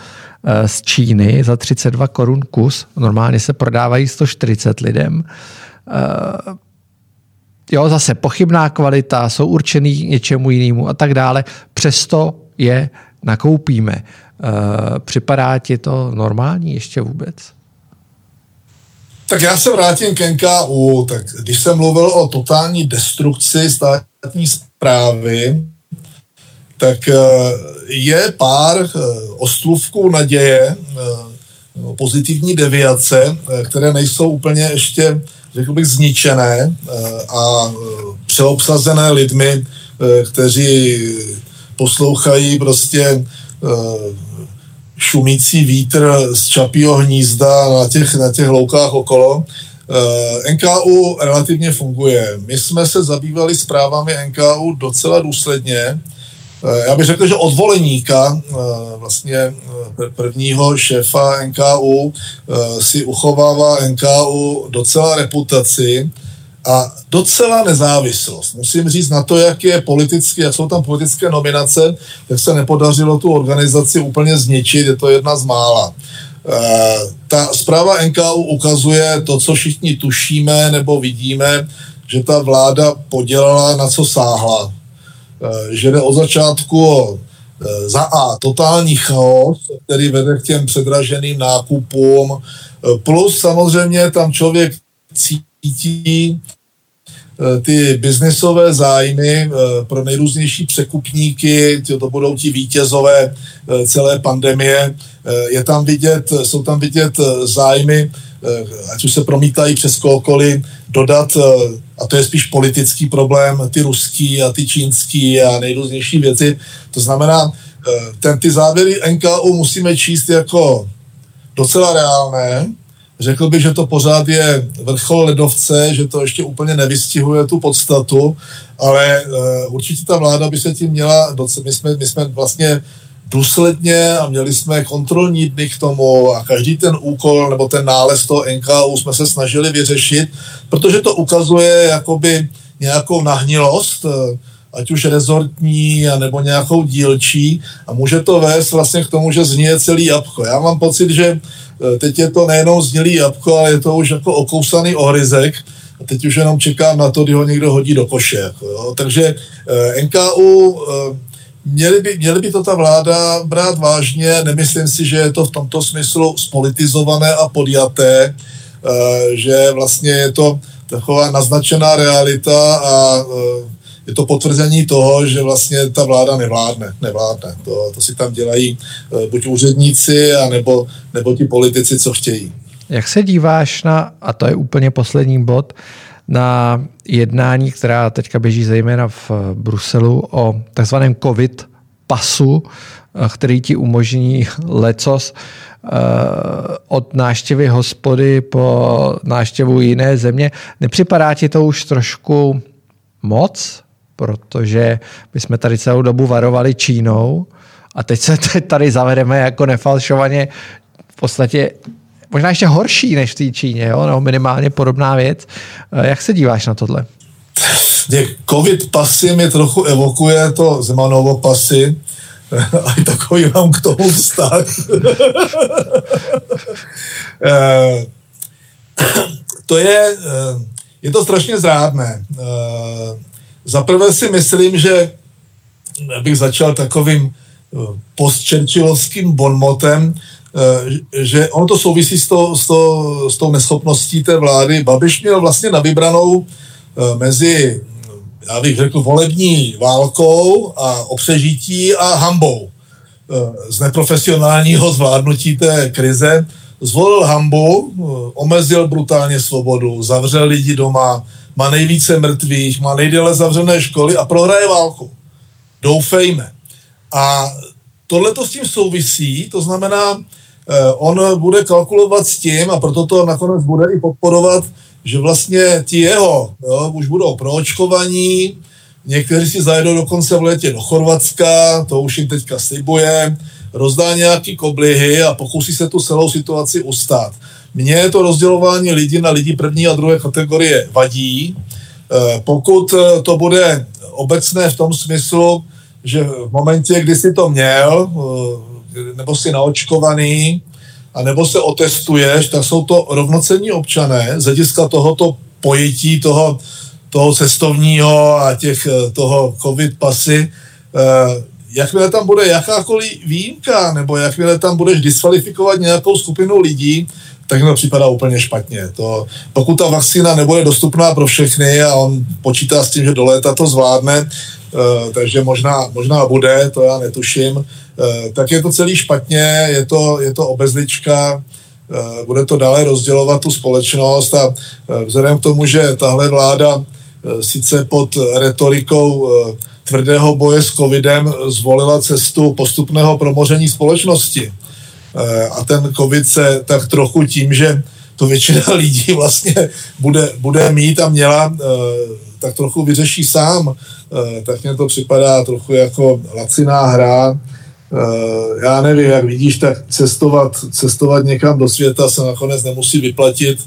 eh, 0.43 0.67
z 0.67 0.81
Číny 0.81 1.43
za 1.43 1.57
32 1.57 2.07
korun 2.07 2.41
kus. 2.41 2.87
Normálně 2.95 3.39
se 3.39 3.53
prodávají 3.53 4.07
140 4.07 4.79
lidem. 4.79 5.23
Eh, 5.27 6.53
jo, 7.71 7.89
zase 7.89 8.15
pochybná 8.15 8.69
kvalita, 8.69 9.29
jsou 9.29 9.47
určený 9.47 10.03
něčemu 10.03 10.49
jinému 10.49 10.87
a 10.89 10.93
tak 10.93 11.13
dále. 11.13 11.43
Přesto 11.73 12.35
je 12.57 12.89
nakoupíme. 13.23 14.03
Připadá 14.99 15.59
ti 15.59 15.77
to 15.77 16.11
normální 16.15 16.73
ještě 16.73 17.01
vůbec? 17.01 17.35
Tak 19.29 19.41
já 19.41 19.57
se 19.57 19.71
vrátím 19.71 20.15
k 20.15 20.19
NKU. 20.19 21.05
Tak 21.09 21.25
když 21.39 21.59
jsem 21.59 21.77
mluvil 21.77 22.05
o 22.05 22.27
totální 22.27 22.87
destrukci 22.87 23.69
státní 23.69 24.47
zprávy, 24.47 25.63
tak 26.79 27.07
eh, 27.07 27.15
je 27.87 28.33
pár 28.37 28.77
eh, 28.79 28.99
ostrůvků 29.37 30.09
naděje, 30.09 30.75
eh, 30.75 31.29
pozitivní 31.97 32.55
deviace, 32.55 33.37
které 33.65 33.93
nejsou 33.93 34.29
úplně 34.29 34.69
ještě, 34.73 35.21
řekl 35.55 35.73
bych, 35.73 35.85
zničené 35.85 36.75
a 37.29 37.71
přeobsazené 38.25 39.11
lidmi, 39.11 39.63
kteří 40.31 40.99
poslouchají 41.75 42.59
prostě 42.59 43.25
šumící 44.97 45.65
vítr 45.65 46.29
z 46.33 46.47
čapího 46.47 46.95
hnízda 46.97 47.69
na 47.69 47.89
těch, 47.89 48.15
na 48.15 48.31
těch 48.31 48.47
loukách 48.47 48.93
okolo. 48.93 49.43
NKU 50.53 51.17
relativně 51.21 51.71
funguje. 51.71 52.39
My 52.45 52.57
jsme 52.57 52.85
se 52.85 53.03
zabývali 53.03 53.55
zprávami 53.55 54.13
NKU 54.27 54.75
docela 54.77 55.21
důsledně. 55.21 55.99
Uh, 56.63 56.75
já 56.87 56.95
bych 56.95 57.05
řekl, 57.05 57.27
že 57.27 57.35
od 57.35 57.55
voleníka, 57.55 58.41
uh, 58.49 58.57
vlastně 58.99 59.53
prvního 60.15 60.77
šéfa 60.77 61.45
NKU, 61.45 62.13
si 62.79 63.05
uchovává 63.05 63.77
NKU 63.87 64.67
docela 64.69 65.15
reputaci 65.15 66.09
a 66.65 66.95
docela 67.09 67.63
nezávislost. 67.63 68.53
Musím 68.53 68.89
říct 68.89 69.09
na 69.09 69.23
to, 69.23 69.37
jak 69.37 69.63
je 69.63 69.81
politicky, 69.81 70.41
jak 70.41 70.53
jsou 70.53 70.67
tam 70.67 70.83
politické 70.83 71.29
nominace, 71.29 71.95
tak 72.27 72.39
se 72.39 72.53
nepodařilo 72.53 73.19
tu 73.19 73.33
organizaci 73.33 73.99
úplně 73.99 74.37
zničit, 74.37 74.87
je 74.87 74.95
to 74.95 75.09
jedna 75.09 75.35
z 75.35 75.45
mála. 75.45 75.93
Ta 77.27 77.49
zpráva 77.53 78.01
NKU 78.01 78.33
ukazuje 78.33 79.21
to, 79.21 79.39
co 79.39 79.53
všichni 79.53 79.95
tušíme 79.95 80.71
nebo 80.71 80.99
vidíme, 80.99 81.67
že 82.07 82.23
ta 82.23 82.39
vláda 82.39 82.95
podělala 83.09 83.75
na 83.75 83.87
co 83.87 84.05
sáhla. 84.05 84.73
E, 85.41 85.75
že 85.75 85.91
jde 85.91 86.01
od 86.01 86.13
začátku 86.13 86.87
o 86.87 87.15
e, 87.15 87.89
za 87.89 88.01
A 88.01 88.37
totální 88.37 88.95
chaos, 88.95 89.71
který 89.85 90.09
vede 90.09 90.37
k 90.37 90.43
těm 90.43 90.65
předraženým 90.65 91.39
nákupům, 91.39 92.41
plus 93.03 93.39
samozřejmě 93.39 94.11
tam 94.11 94.33
člověk 94.33 94.73
cítí 95.13 96.41
eh, 97.39 97.61
ty 97.61 97.97
biznesové 97.97 98.73
zájmy 98.73 99.29
eh, 99.29 99.49
pro 99.87 100.03
nejrůznější 100.03 100.65
překupníky, 100.65 101.81
to 101.99 102.09
budou 102.09 102.35
ti 102.35 102.51
vítězové 102.51 103.35
eh, 103.35 103.87
celé 103.87 104.19
pandemie. 104.19 104.95
Je 105.49 105.63
tam 105.63 105.85
vidět, 105.85 106.33
jsou 106.43 106.63
tam 106.63 106.79
vidět 106.79 107.13
zájmy, 107.43 108.11
ať 108.93 109.03
už 109.03 109.13
se 109.13 109.23
promítají 109.23 109.75
přes 109.75 109.97
kohokoliv, 109.97 110.65
dodat 110.89 111.37
a 112.01 112.07
to 112.07 112.15
je 112.15 112.23
spíš 112.23 112.45
politický 112.45 113.05
problém, 113.05 113.69
ty 113.69 113.81
ruský 113.81 114.41
a 114.41 114.51
ty 114.51 114.67
čínský 114.67 115.41
a 115.41 115.59
nejrůznější 115.59 116.19
věci. 116.19 116.57
To 116.91 116.99
znamená, 116.99 117.51
ten, 118.19 118.39
ty 118.39 118.51
závěry 118.51 119.01
NKU 119.11 119.53
musíme 119.53 119.97
číst 119.97 120.29
jako 120.29 120.89
docela 121.55 121.93
reálné. 121.93 122.73
Řekl 123.19 123.49
bych, 123.49 123.61
že 123.61 123.73
to 123.73 123.87
pořád 123.87 124.27
je 124.27 124.67
vrchol 124.83 125.25
ledovce, 125.25 125.95
že 125.95 126.07
to 126.07 126.21
ještě 126.21 126.43
úplně 126.43 126.77
nevystihuje 126.77 127.47
tu 127.47 127.59
podstatu, 127.59 128.37
ale 128.79 129.23
uh, 129.25 129.75
určitě 129.75 130.05
ta 130.05 130.17
vláda 130.17 130.49
by 130.49 130.59
se 130.59 130.73
tím 130.73 130.91
měla, 130.91 131.35
my 131.63 131.73
jsme, 131.73 131.95
my 131.95 132.07
jsme 132.07 132.25
vlastně 132.25 132.83
důsledně 133.29 134.17
a 134.17 134.29
měli 134.29 134.53
jsme 134.53 134.83
kontrolní 134.83 135.49
dny 135.49 135.69
k 135.69 135.77
tomu 135.77 136.31
a 136.31 136.43
každý 136.43 136.77
ten 136.77 136.97
úkol 137.01 137.49
nebo 137.49 137.67
ten 137.67 137.85
nález 137.85 138.25
toho 138.25 138.45
NKU 138.57 138.97
jsme 138.97 139.13
se 139.13 139.27
snažili 139.27 139.71
vyřešit, 139.71 140.29
protože 140.69 141.01
to 141.01 141.15
ukazuje 141.15 141.87
jakoby 141.89 142.49
nějakou 142.79 143.21
nahnilost, 143.21 144.05
eh, 144.05 144.37
ať 144.73 144.91
už 144.91 145.05
rezortní, 145.05 146.05
nebo 146.19 146.41
nějakou 146.41 146.83
dílčí 146.83 147.61
a 147.87 147.93
může 147.93 148.19
to 148.19 148.39
vést 148.39 148.71
vlastně 148.71 149.03
k 149.03 149.09
tomu, 149.09 149.31
že 149.31 149.45
zníje 149.45 149.79
celý 149.79 150.05
jabko. 150.05 150.45
Já 150.45 150.59
mám 150.59 150.79
pocit, 150.79 151.09
že 151.09 151.39
eh, 151.39 151.97
teď 151.97 152.19
je 152.19 152.31
to 152.31 152.47
nejenom 152.47 152.81
znělý 152.81 153.13
jabko, 153.13 153.57
ale 153.57 153.71
je 153.71 153.79
to 153.79 153.95
už 153.95 154.09
jako 154.09 154.33
okousaný 154.33 154.95
ohryzek 154.95 155.55
a 156.01 156.03
teď 156.03 156.25
už 156.25 156.35
jenom 156.35 156.59
čekám 156.59 156.97
na 156.97 157.11
to, 157.11 157.23
kdy 157.23 157.33
ho 157.33 157.43
někdo 157.43 157.71
hodí 157.71 157.93
do 157.93 158.05
koše. 158.05 158.37
Jako, 158.37 158.65
jo. 158.65 158.93
Takže 158.97 159.35
eh, 159.67 160.01
NKU 160.01 160.79
měli 161.71 162.01
by, 162.01 162.17
měli 162.17 162.39
by 162.39 162.51
to 162.51 162.63
ta 162.63 162.75
vláda 162.75 163.43
brát 163.43 163.79
vážně, 163.79 164.43
nemyslím 164.43 164.87
si, 164.87 165.05
že 165.05 165.17
je 165.17 165.31
to 165.31 165.45
v 165.45 165.51
tomto 165.51 165.81
smyslu 165.81 166.37
spolitizované 166.37 167.33
a 167.33 167.49
podjaté, 167.49 168.35
že 169.33 169.71
vlastně 169.71 170.11
je 170.11 170.31
to 170.31 170.59
taková 170.89 171.31
naznačená 171.31 171.95
realita 171.95 172.75
a 172.75 173.25
je 174.09 174.15
to 174.15 174.25
potvrzení 174.25 174.85
toho, 174.85 175.27
že 175.27 175.43
vlastně 175.43 175.89
ta 175.89 176.03
vláda 176.03 176.37
nevládne. 176.37 176.93
nevládne. 177.01 177.55
To, 177.63 177.91
to 177.95 178.01
si 178.01 178.15
tam 178.15 178.33
dělají 178.33 178.77
eh, 178.77 179.27
buď 179.27 179.47
úředníci, 179.47 180.33
anebo, 180.33 180.87
nebo 181.13 181.35
ti 181.35 181.45
politici, 181.45 181.99
co 181.99 182.13
chtějí. 182.13 182.53
Jak 182.89 183.07
se 183.07 183.23
díváš 183.23 183.83
na, 183.83 184.13
a 184.21 184.33
to 184.33 184.45
je 184.45 184.55
úplně 184.55 184.91
poslední 184.91 185.43
bod, 185.43 185.73
na 186.29 186.81
jednání, 187.07 187.71
která 187.71 188.09
teďka 188.09 188.39
běží 188.39 188.63
zejména 188.63 189.07
v 189.07 189.31
Bruselu 189.53 190.27
o 190.31 190.61
takzvaném 190.73 191.15
COVID 191.15 191.69
pasu, 192.07 192.63
eh, 193.15 193.29
který 193.33 193.61
ti 193.61 193.75
umožní 193.75 194.47
lecos 194.67 195.33
eh, 195.33 195.89
od 196.87 197.13
náštěvy 197.13 197.67
hospody 197.67 198.41
po 198.41 199.15
náštěvu 199.23 199.81
jiné 199.81 200.17
země. 200.17 200.51
Nepřipadá 200.79 201.33
ti 201.33 201.49
to 201.49 201.65
už 201.65 201.85
trošku 201.85 202.61
moc? 203.21 203.83
protože 204.19 204.99
my 205.33 205.39
jsme 205.39 205.57
tady 205.57 205.77
celou 205.77 206.01
dobu 206.01 206.27
varovali 206.27 206.75
Čínou 206.75 207.47
a 207.95 208.03
teď 208.03 208.19
se 208.19 208.37
tady 208.61 208.91
zavedeme 208.91 209.39
jako 209.39 209.65
nefalšovaně 209.65 210.47
v 211.11 211.15
podstatě 211.15 211.71
možná 212.31 212.49
ještě 212.49 212.67
horší 212.67 213.15
než 213.15 213.31
v 213.31 213.35
té 213.35 213.51
Číně, 213.51 213.85
jo? 213.85 214.07
No, 214.07 214.21
minimálně 214.21 214.69
podobná 214.69 215.15
věc. 215.15 215.47
Eh, 215.91 216.07
jak 216.07 216.21
se 216.21 216.33
díváš 216.33 216.67
na 216.67 216.73
tohle? 216.73 217.05
Covid 218.49 218.91
pasy 218.91 219.35
mi 219.35 219.49
trochu 219.49 219.83
evokuje 219.83 220.51
to 220.51 220.83
Zemanovo 220.83 221.37
pasy, 221.37 221.97
a 222.85 223.03
takový 223.05 223.51
mám 223.53 223.71
k 223.71 223.81
tomu 223.81 224.09
vztah. 224.09 224.65
Eh, 227.41 228.05
to 229.65 229.77
je, 229.77 230.17
eh, 230.17 230.65
je 231.01 231.11
to 231.11 231.23
strašně 231.23 231.57
zrádné. 231.57 232.25
Zaprvé 233.65 234.13
si 234.13 234.29
myslím, 234.29 234.77
že 234.77 235.11
bych 236.21 236.37
začal 236.37 236.73
takovým 236.73 237.33
postčerčilovským 238.15 239.31
bonmotem, 239.31 240.13
že 241.11 241.49
ono 241.49 241.65
to 241.65 241.77
souvisí 241.77 242.19
s, 242.19 242.27
to, 242.27 242.55
s, 242.55 242.67
to, 242.67 243.29
s 243.29 243.37
tou 243.37 243.51
neschopností 243.51 244.23
té 244.23 244.37
vlády. 244.37 244.83
Babiš 244.83 245.21
měl 245.21 245.41
vlastně 245.41 245.71
na 245.71 245.79
vybranou 245.79 246.45
eh, 246.45 247.17
mezi, 247.17 247.81
já 248.47 248.61
bych 248.61 248.77
řekl, 248.77 249.01
volební 249.01 249.75
válkou 249.81 250.73
a 250.75 251.03
opřežití 251.03 251.95
a 251.95 252.15
hambou 252.15 252.69
z 253.69 253.79
neprofesionálního 253.79 254.93
zvládnutí 254.93 255.57
té 255.57 255.89
krize. 255.89 256.45
Zvolil 256.81 257.23
hambu, 257.23 257.93
omezil 258.33 258.87
brutálně 258.87 259.39
svobodu, 259.39 260.03
zavřel 260.03 260.47
lidi 260.47 260.75
doma, 260.75 261.23
má 261.55 261.69
nejvíce 261.69 262.19
mrtvých, 262.19 262.81
má 262.81 262.95
nejdéle 262.95 263.35
zavřené 263.35 263.81
školy 263.81 264.17
a 264.17 264.25
prohraje 264.25 264.67
válku. 264.67 265.11
Doufejme. 265.81 266.51
A 267.13 267.51
tohle 268.09 268.33
to 268.33 268.45
s 268.45 268.49
tím 268.49 268.65
souvisí, 268.65 269.49
to 269.49 269.61
znamená, 269.61 270.17
eh, 270.69 270.93
on 270.97 271.39
bude 271.39 271.63
kalkulovat 271.63 272.27
s 272.27 272.37
tím 272.37 272.71
a 272.71 272.79
proto 272.79 273.05
to 273.05 273.25
nakonec 273.25 273.63
bude 273.63 273.85
i 273.93 273.99
podporovat, 273.99 274.65
že 275.05 275.19
vlastně 275.19 275.83
ti 275.85 275.99
jeho 275.99 276.53
jo, 276.63 276.91
už 276.93 277.07
budou 277.07 277.35
proočkovaní, 277.35 278.57
někteří 279.05 279.49
si 279.49 279.61
zajedou 279.61 279.95
dokonce 279.95 280.37
v 280.37 280.43
létě 280.43 280.73
do 280.73 280.81
Chorvatska, 280.81 281.85
to 281.85 282.01
už 282.01 282.17
jim 282.17 282.27
teďka 282.27 282.59
slibuje, 282.59 283.37
rozdá 283.73 284.15
nějaký 284.15 284.57
koblihy 284.57 285.23
a 285.23 285.33
pokusí 285.33 285.73
se 285.73 285.89
tu 285.89 285.99
celou 285.99 286.29
situaci 286.29 286.83
ustát. 286.83 287.33
Mně 287.73 288.09
to 288.09 288.21
rozdělování 288.21 288.91
lidí 288.91 289.21
na 289.21 289.29
lidi 289.29 289.55
první 289.55 289.87
a 289.87 289.93
druhé 289.93 290.19
kategorie 290.19 290.89
vadí. 290.91 291.55
Eh, 291.55 292.41
pokud 292.43 292.93
to 293.23 293.37
bude 293.37 293.85
obecné 294.11 294.69
v 294.69 294.77
tom 294.77 294.93
smyslu, 294.93 295.63
že 296.03 296.23
v 296.23 296.51
momentě, 296.51 297.01
kdy 297.01 297.15
si 297.15 297.33
to 297.33 297.49
měl, 297.49 298.09
eh, 298.95 299.13
nebo 299.15 299.35
si 299.35 299.51
naočkovaný, 299.51 300.61
a 301.13 301.21
nebo 301.21 301.45
se 301.45 301.59
otestuješ, 301.59 302.47
tak 302.47 302.63
jsou 302.63 302.85
to 302.85 303.07
rovnocení 303.09 303.71
občané 303.71 304.41
z 304.41 304.45
hlediska 304.45 304.87
tohoto 304.87 305.37
pojetí 305.61 306.19
toho, 306.19 306.59
toho 307.09 307.33
cestovního 307.33 308.37
a 308.37 308.55
těch, 308.55 308.87
toho 309.13 309.55
covid 309.61 309.99
pasy. 309.99 310.51
Jakmile 311.73 312.09
tam 312.09 312.27
bude 312.27 312.47
jakákoliv 312.47 313.25
výjimka, 313.25 313.93
nebo 313.93 314.17
jakmile 314.17 314.59
tam 314.59 314.77
budeš 314.77 315.01
diskvalifikovat 315.01 315.79
nějakou 315.79 316.17
skupinu 316.17 316.59
lidí, 316.59 317.07
tak 317.47 317.61
to 317.61 317.73
připadá 317.73 318.07
úplně 318.07 318.39
špatně. 318.39 318.87
To, 318.87 319.25
pokud 319.53 319.75
ta 319.75 319.87
vakcína 319.87 320.35
nebude 320.35 320.63
dostupná 320.63 321.15
pro 321.15 321.27
všechny 321.27 321.81
a 321.81 321.95
on 321.95 322.25
počítá 322.41 322.83
s 322.83 322.89
tím, 322.89 323.05
že 323.05 323.13
do 323.13 323.25
léta 323.25 323.55
to 323.55 323.67
zvládne, 323.67 324.29
takže 325.13 325.43
možná, 325.43 325.89
možná 325.93 326.25
bude, 326.25 326.69
to 326.73 326.83
já 326.83 326.99
netuším, 326.99 327.55
uh, 327.55 327.63
tak 328.33 328.51
je 328.51 328.61
to 328.61 328.71
celý 328.71 328.95
špatně, 328.95 329.67
je 329.69 329.85
to, 329.85 330.21
je 330.21 330.33
to 330.33 330.47
obezlička, 330.47 331.35
uh, 331.35 332.25
bude 332.25 332.45
to 332.45 332.57
dále 332.57 332.83
rozdělovat 332.83 333.41
tu 333.41 333.51
společnost 333.51 334.33
a 334.33 334.53
vzhledem 335.05 335.37
k 335.37 335.43
tomu, 335.43 335.65
že 335.65 335.95
tahle 335.95 336.29
vláda 336.29 336.83
sice 337.41 337.85
pod 337.85 338.17
retorikou 338.39 339.29
tvrdého 339.83 340.35
boje 340.35 340.61
s 340.61 340.71
covidem 340.71 341.33
zvolila 341.47 342.01
cestu 342.01 342.53
postupného 342.53 343.17
promoření 343.17 343.67
společnosti, 343.67 344.51
Eh, 345.15 345.47
a 345.47 345.63
ten 345.63 345.93
covid 345.93 346.27
se 346.27 346.61
tak 346.65 346.87
trochu 346.87 347.25
tím, 347.25 347.53
že 347.53 347.83
to 348.19 348.27
většina 348.27 348.61
lidí 348.75 349.13
vlastně 349.13 349.69
bude, 349.99 350.29
bude 350.37 350.71
mít 350.71 350.99
a 350.99 351.09
měla, 351.09 351.53
eh, 351.61 351.65
tak 352.39 352.55
trochu 352.55 352.85
vyřeší 352.85 353.23
sám. 353.23 353.73
Eh, 353.73 354.41
tak 354.41 354.63
mně 354.63 354.75
to 354.75 354.87
připadá 354.87 355.43
trochu 355.43 355.73
jako 355.73 356.21
laciná 356.35 356.85
hra. 356.85 357.39
Já 358.63 358.81
nevím, 358.81 359.09
jak 359.09 359.25
vidíš, 359.25 359.57
tak 359.57 359.77
cestovat, 359.89 360.57
cestovat 360.71 361.25
někam 361.25 361.57
do 361.57 361.69
světa 361.69 362.09
se 362.09 362.21
nakonec 362.21 362.63
nemusí 362.63 363.01
vyplatit. 363.01 363.59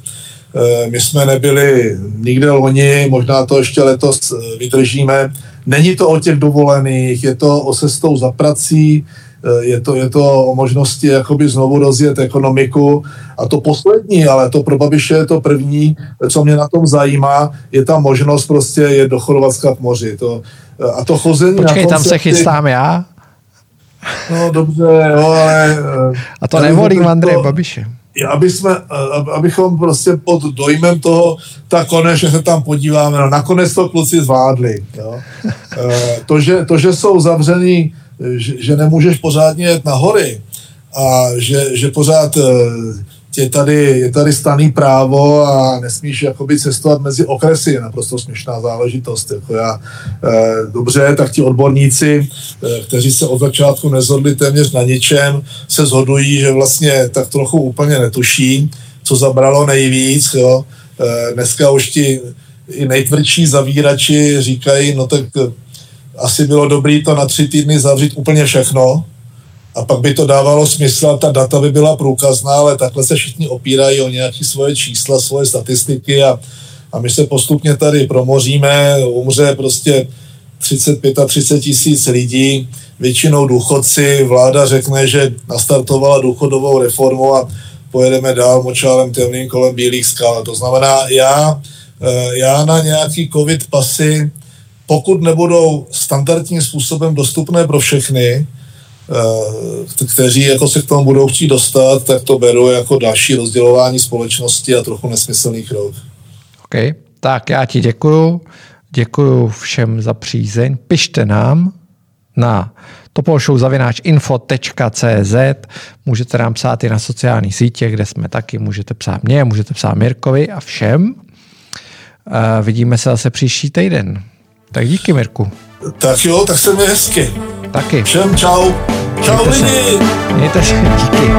My 0.90 1.00
jsme 1.00 1.26
nebyli 1.26 1.98
nikde 2.16 2.50
loni, 2.50 3.06
možná 3.10 3.46
to 3.46 3.58
ještě 3.58 3.82
letos 3.82 4.32
vydržíme. 4.58 5.32
Není 5.66 5.96
to 5.96 6.08
o 6.08 6.20
těch 6.20 6.38
dovolených, 6.38 7.24
je 7.24 7.34
to 7.34 7.60
o 7.60 7.74
cestou 7.74 8.16
za 8.16 8.32
prací, 8.32 9.04
Eh, 9.04 9.21
je 9.60 9.80
to, 9.80 9.94
je 9.94 10.10
to 10.10 10.44
o 10.44 10.54
možnosti 10.54 11.06
jakoby 11.06 11.48
znovu 11.48 11.78
rozjet 11.78 12.18
ekonomiku. 12.18 13.04
A 13.38 13.48
to 13.48 13.60
poslední, 13.60 14.26
ale 14.26 14.50
to 14.50 14.62
pro 14.62 14.78
Babiše 14.78 15.14
je 15.14 15.26
to 15.26 15.40
první, 15.40 15.96
co 16.30 16.44
mě 16.44 16.56
na 16.56 16.68
tom 16.68 16.86
zajímá, 16.86 17.50
je 17.72 17.84
ta 17.84 17.98
možnost 17.98 18.46
prostě 18.46 18.80
je 18.80 19.08
do 19.08 19.20
Chorvatska 19.20 19.74
v 19.74 19.80
moři. 19.80 20.16
To, 20.16 20.42
eh, 20.80 20.92
a 20.92 21.04
to 21.04 21.18
chození 21.18 21.56
Počkej, 21.56 21.82
na 21.82 21.82
koncerty, 21.82 21.88
tam 21.88 22.04
se 22.04 22.18
chystám 22.18 22.66
já. 22.66 23.04
No 24.30 24.50
dobře, 24.50 24.82
jo, 24.82 25.26
ale... 25.26 25.78
Eh, 26.12 26.18
a 26.40 26.48
to 26.48 26.60
nevolím 26.60 27.06
Andreje 27.06 27.38
Babiše. 27.42 27.86
Aby 28.28 28.50
jsme, 28.50 28.70
abychom 29.34 29.78
prostě 29.78 30.16
pod 30.16 30.42
dojmem 30.42 31.00
toho, 31.00 31.36
tak 31.68 31.88
konečně 31.88 32.30
se 32.30 32.42
tam 32.42 32.62
podíváme, 32.62 33.18
no 33.18 33.30
nakonec 33.30 33.74
to 33.74 33.88
kluci 33.88 34.20
zvládli. 34.20 34.84
Jo. 34.98 35.20
To, 36.26 36.40
že, 36.40 36.64
to, 36.64 36.78
že 36.78 36.92
jsou 36.92 37.20
zavřený 37.20 37.94
že, 38.36 38.62
že 38.62 38.76
nemůžeš 38.76 39.18
pořádně 39.18 39.66
jet 39.66 39.84
na 39.84 39.94
hory 39.94 40.40
a 40.94 41.28
že, 41.36 41.76
že 41.76 41.88
pořád 41.90 42.36
eh, 42.36 42.42
je 43.36 43.50
tady, 43.50 43.74
je 43.74 44.10
tady 44.12 44.32
staný 44.32 44.72
právo 44.72 45.46
a 45.46 45.80
nesmíš 45.80 46.22
jakoby 46.22 46.58
cestovat 46.58 47.00
mezi 47.00 47.26
okresy, 47.26 47.72
je 47.72 47.80
naprosto 47.80 48.18
směšná 48.18 48.60
záležitost. 48.60 49.30
Jako 49.30 49.54
já, 49.54 49.80
e, 50.24 50.72
dobře, 50.72 51.14
tak 51.16 51.32
ti 51.32 51.42
odborníci, 51.42 52.28
e, 52.62 52.80
kteří 52.80 53.12
se 53.12 53.26
od 53.26 53.38
začátku 53.38 53.88
nezhodli 53.88 54.34
téměř 54.34 54.72
na 54.72 54.82
ničem, 54.82 55.42
se 55.68 55.86
zhodují, 55.86 56.40
že 56.40 56.52
vlastně 56.52 57.08
tak 57.08 57.28
trochu 57.28 57.60
úplně 57.60 57.98
netuší, 57.98 58.70
co 59.02 59.16
zabralo 59.16 59.66
nejvíc. 59.66 60.34
Jo. 60.34 60.64
Dneska 61.34 61.70
už 61.70 61.90
ti 61.90 62.20
i 62.68 62.88
nejtvrdší 62.88 63.46
zavírači 63.46 64.42
říkají, 64.42 64.94
no 64.94 65.06
tak 65.06 65.24
asi 66.18 66.46
bylo 66.46 66.68
dobré 66.68 67.00
to 67.04 67.14
na 67.14 67.26
tři 67.26 67.48
týdny 67.48 67.80
zavřít 67.80 68.12
úplně 68.16 68.44
všechno, 68.44 69.04
a 69.74 69.84
pak 69.84 70.00
by 70.00 70.14
to 70.14 70.26
dávalo 70.26 70.66
smysl 70.66 71.06
a 71.06 71.16
ta 71.16 71.32
data 71.32 71.60
by 71.60 71.72
byla 71.72 71.96
průkazná, 71.96 72.52
ale 72.52 72.76
takhle 72.76 73.04
se 73.04 73.14
všichni 73.14 73.48
opírají 73.48 74.00
o 74.00 74.08
nějaké 74.08 74.44
svoje 74.44 74.76
čísla, 74.76 75.20
svoje 75.20 75.46
statistiky 75.46 76.22
a, 76.22 76.40
a 76.92 76.98
my 76.98 77.10
se 77.10 77.26
postupně 77.26 77.76
tady 77.76 78.06
promoříme, 78.06 78.96
umře 79.06 79.54
prostě 79.56 80.06
35 80.58 81.18
a 81.18 81.26
30 81.26 81.60
tisíc 81.60 82.06
lidí, 82.06 82.68
většinou 83.00 83.46
důchodci, 83.46 84.24
vláda 84.24 84.66
řekne, 84.66 85.06
že 85.06 85.32
nastartovala 85.48 86.20
důchodovou 86.20 86.82
reformu 86.82 87.34
a 87.34 87.48
pojedeme 87.90 88.34
dál 88.34 88.62
močálem 88.62 89.12
temným 89.12 89.48
kolem 89.48 89.74
bílých 89.74 90.06
skal. 90.06 90.42
To 90.42 90.54
znamená, 90.54 91.08
já, 91.08 91.62
eh, 92.00 92.38
já 92.38 92.64
na 92.64 92.82
nějaký 92.82 93.30
covid 93.32 93.66
pasy, 93.70 94.30
pokud 94.86 95.22
nebudou 95.22 95.86
standardním 95.90 96.62
způsobem 96.62 97.14
dostupné 97.14 97.66
pro 97.66 97.78
všechny, 97.78 98.46
Eh, 99.10 100.04
kteří 100.12 100.40
jako 100.40 100.68
se 100.68 100.82
k 100.82 100.86
tomu 100.86 101.04
budou 101.04 101.28
chtít 101.28 101.48
dostat, 101.48 102.04
tak 102.04 102.22
to 102.22 102.38
beru 102.38 102.70
jako 102.70 102.98
další 102.98 103.34
rozdělování 103.34 103.98
společnosti 103.98 104.74
a 104.74 104.82
trochu 104.82 105.08
nesmyslný 105.08 105.62
krok. 105.62 105.94
OK, 106.64 106.74
tak 107.20 107.50
já 107.50 107.66
ti 107.66 107.80
děkuju. 107.80 108.40
Děkuju 108.90 109.48
všem 109.48 110.02
za 110.02 110.14
přízeň. 110.14 110.76
Pište 110.76 111.26
nám 111.26 111.72
na 112.36 112.74
topolshowzavináčinfo.cz 113.12 115.34
Můžete 116.06 116.38
nám 116.38 116.54
psát 116.54 116.84
i 116.84 116.88
na 116.88 116.98
sociálních 116.98 117.54
sítích, 117.54 117.92
kde 117.92 118.06
jsme 118.06 118.28
taky. 118.28 118.58
Můžete 118.58 118.94
psát 118.94 119.24
mě, 119.24 119.44
můžete 119.44 119.74
psát 119.74 119.94
Mirkovi 119.94 120.50
a 120.50 120.60
všem. 120.60 121.14
Uh, 121.14 121.22
vidíme 122.62 122.98
se 122.98 123.10
zase 123.10 123.30
příští 123.30 123.70
týden. 123.70 124.22
Tak 124.72 124.88
díky, 124.88 125.12
Mirku. 125.12 125.50
Tak 125.98 126.24
jo, 126.24 126.44
tak 126.46 126.58
se 126.58 126.72
mi 126.72 126.86
hezky. 126.86 127.34
Taky. 127.70 128.02
Všem 128.02 128.36
čau. 128.36 128.72
Čau 129.22 129.36
Mějte 129.36 129.50
lidi. 129.50 129.98
Se. 130.28 130.34
Mějte 130.34 130.62
se. 130.62 130.74
Díky. 130.74 131.32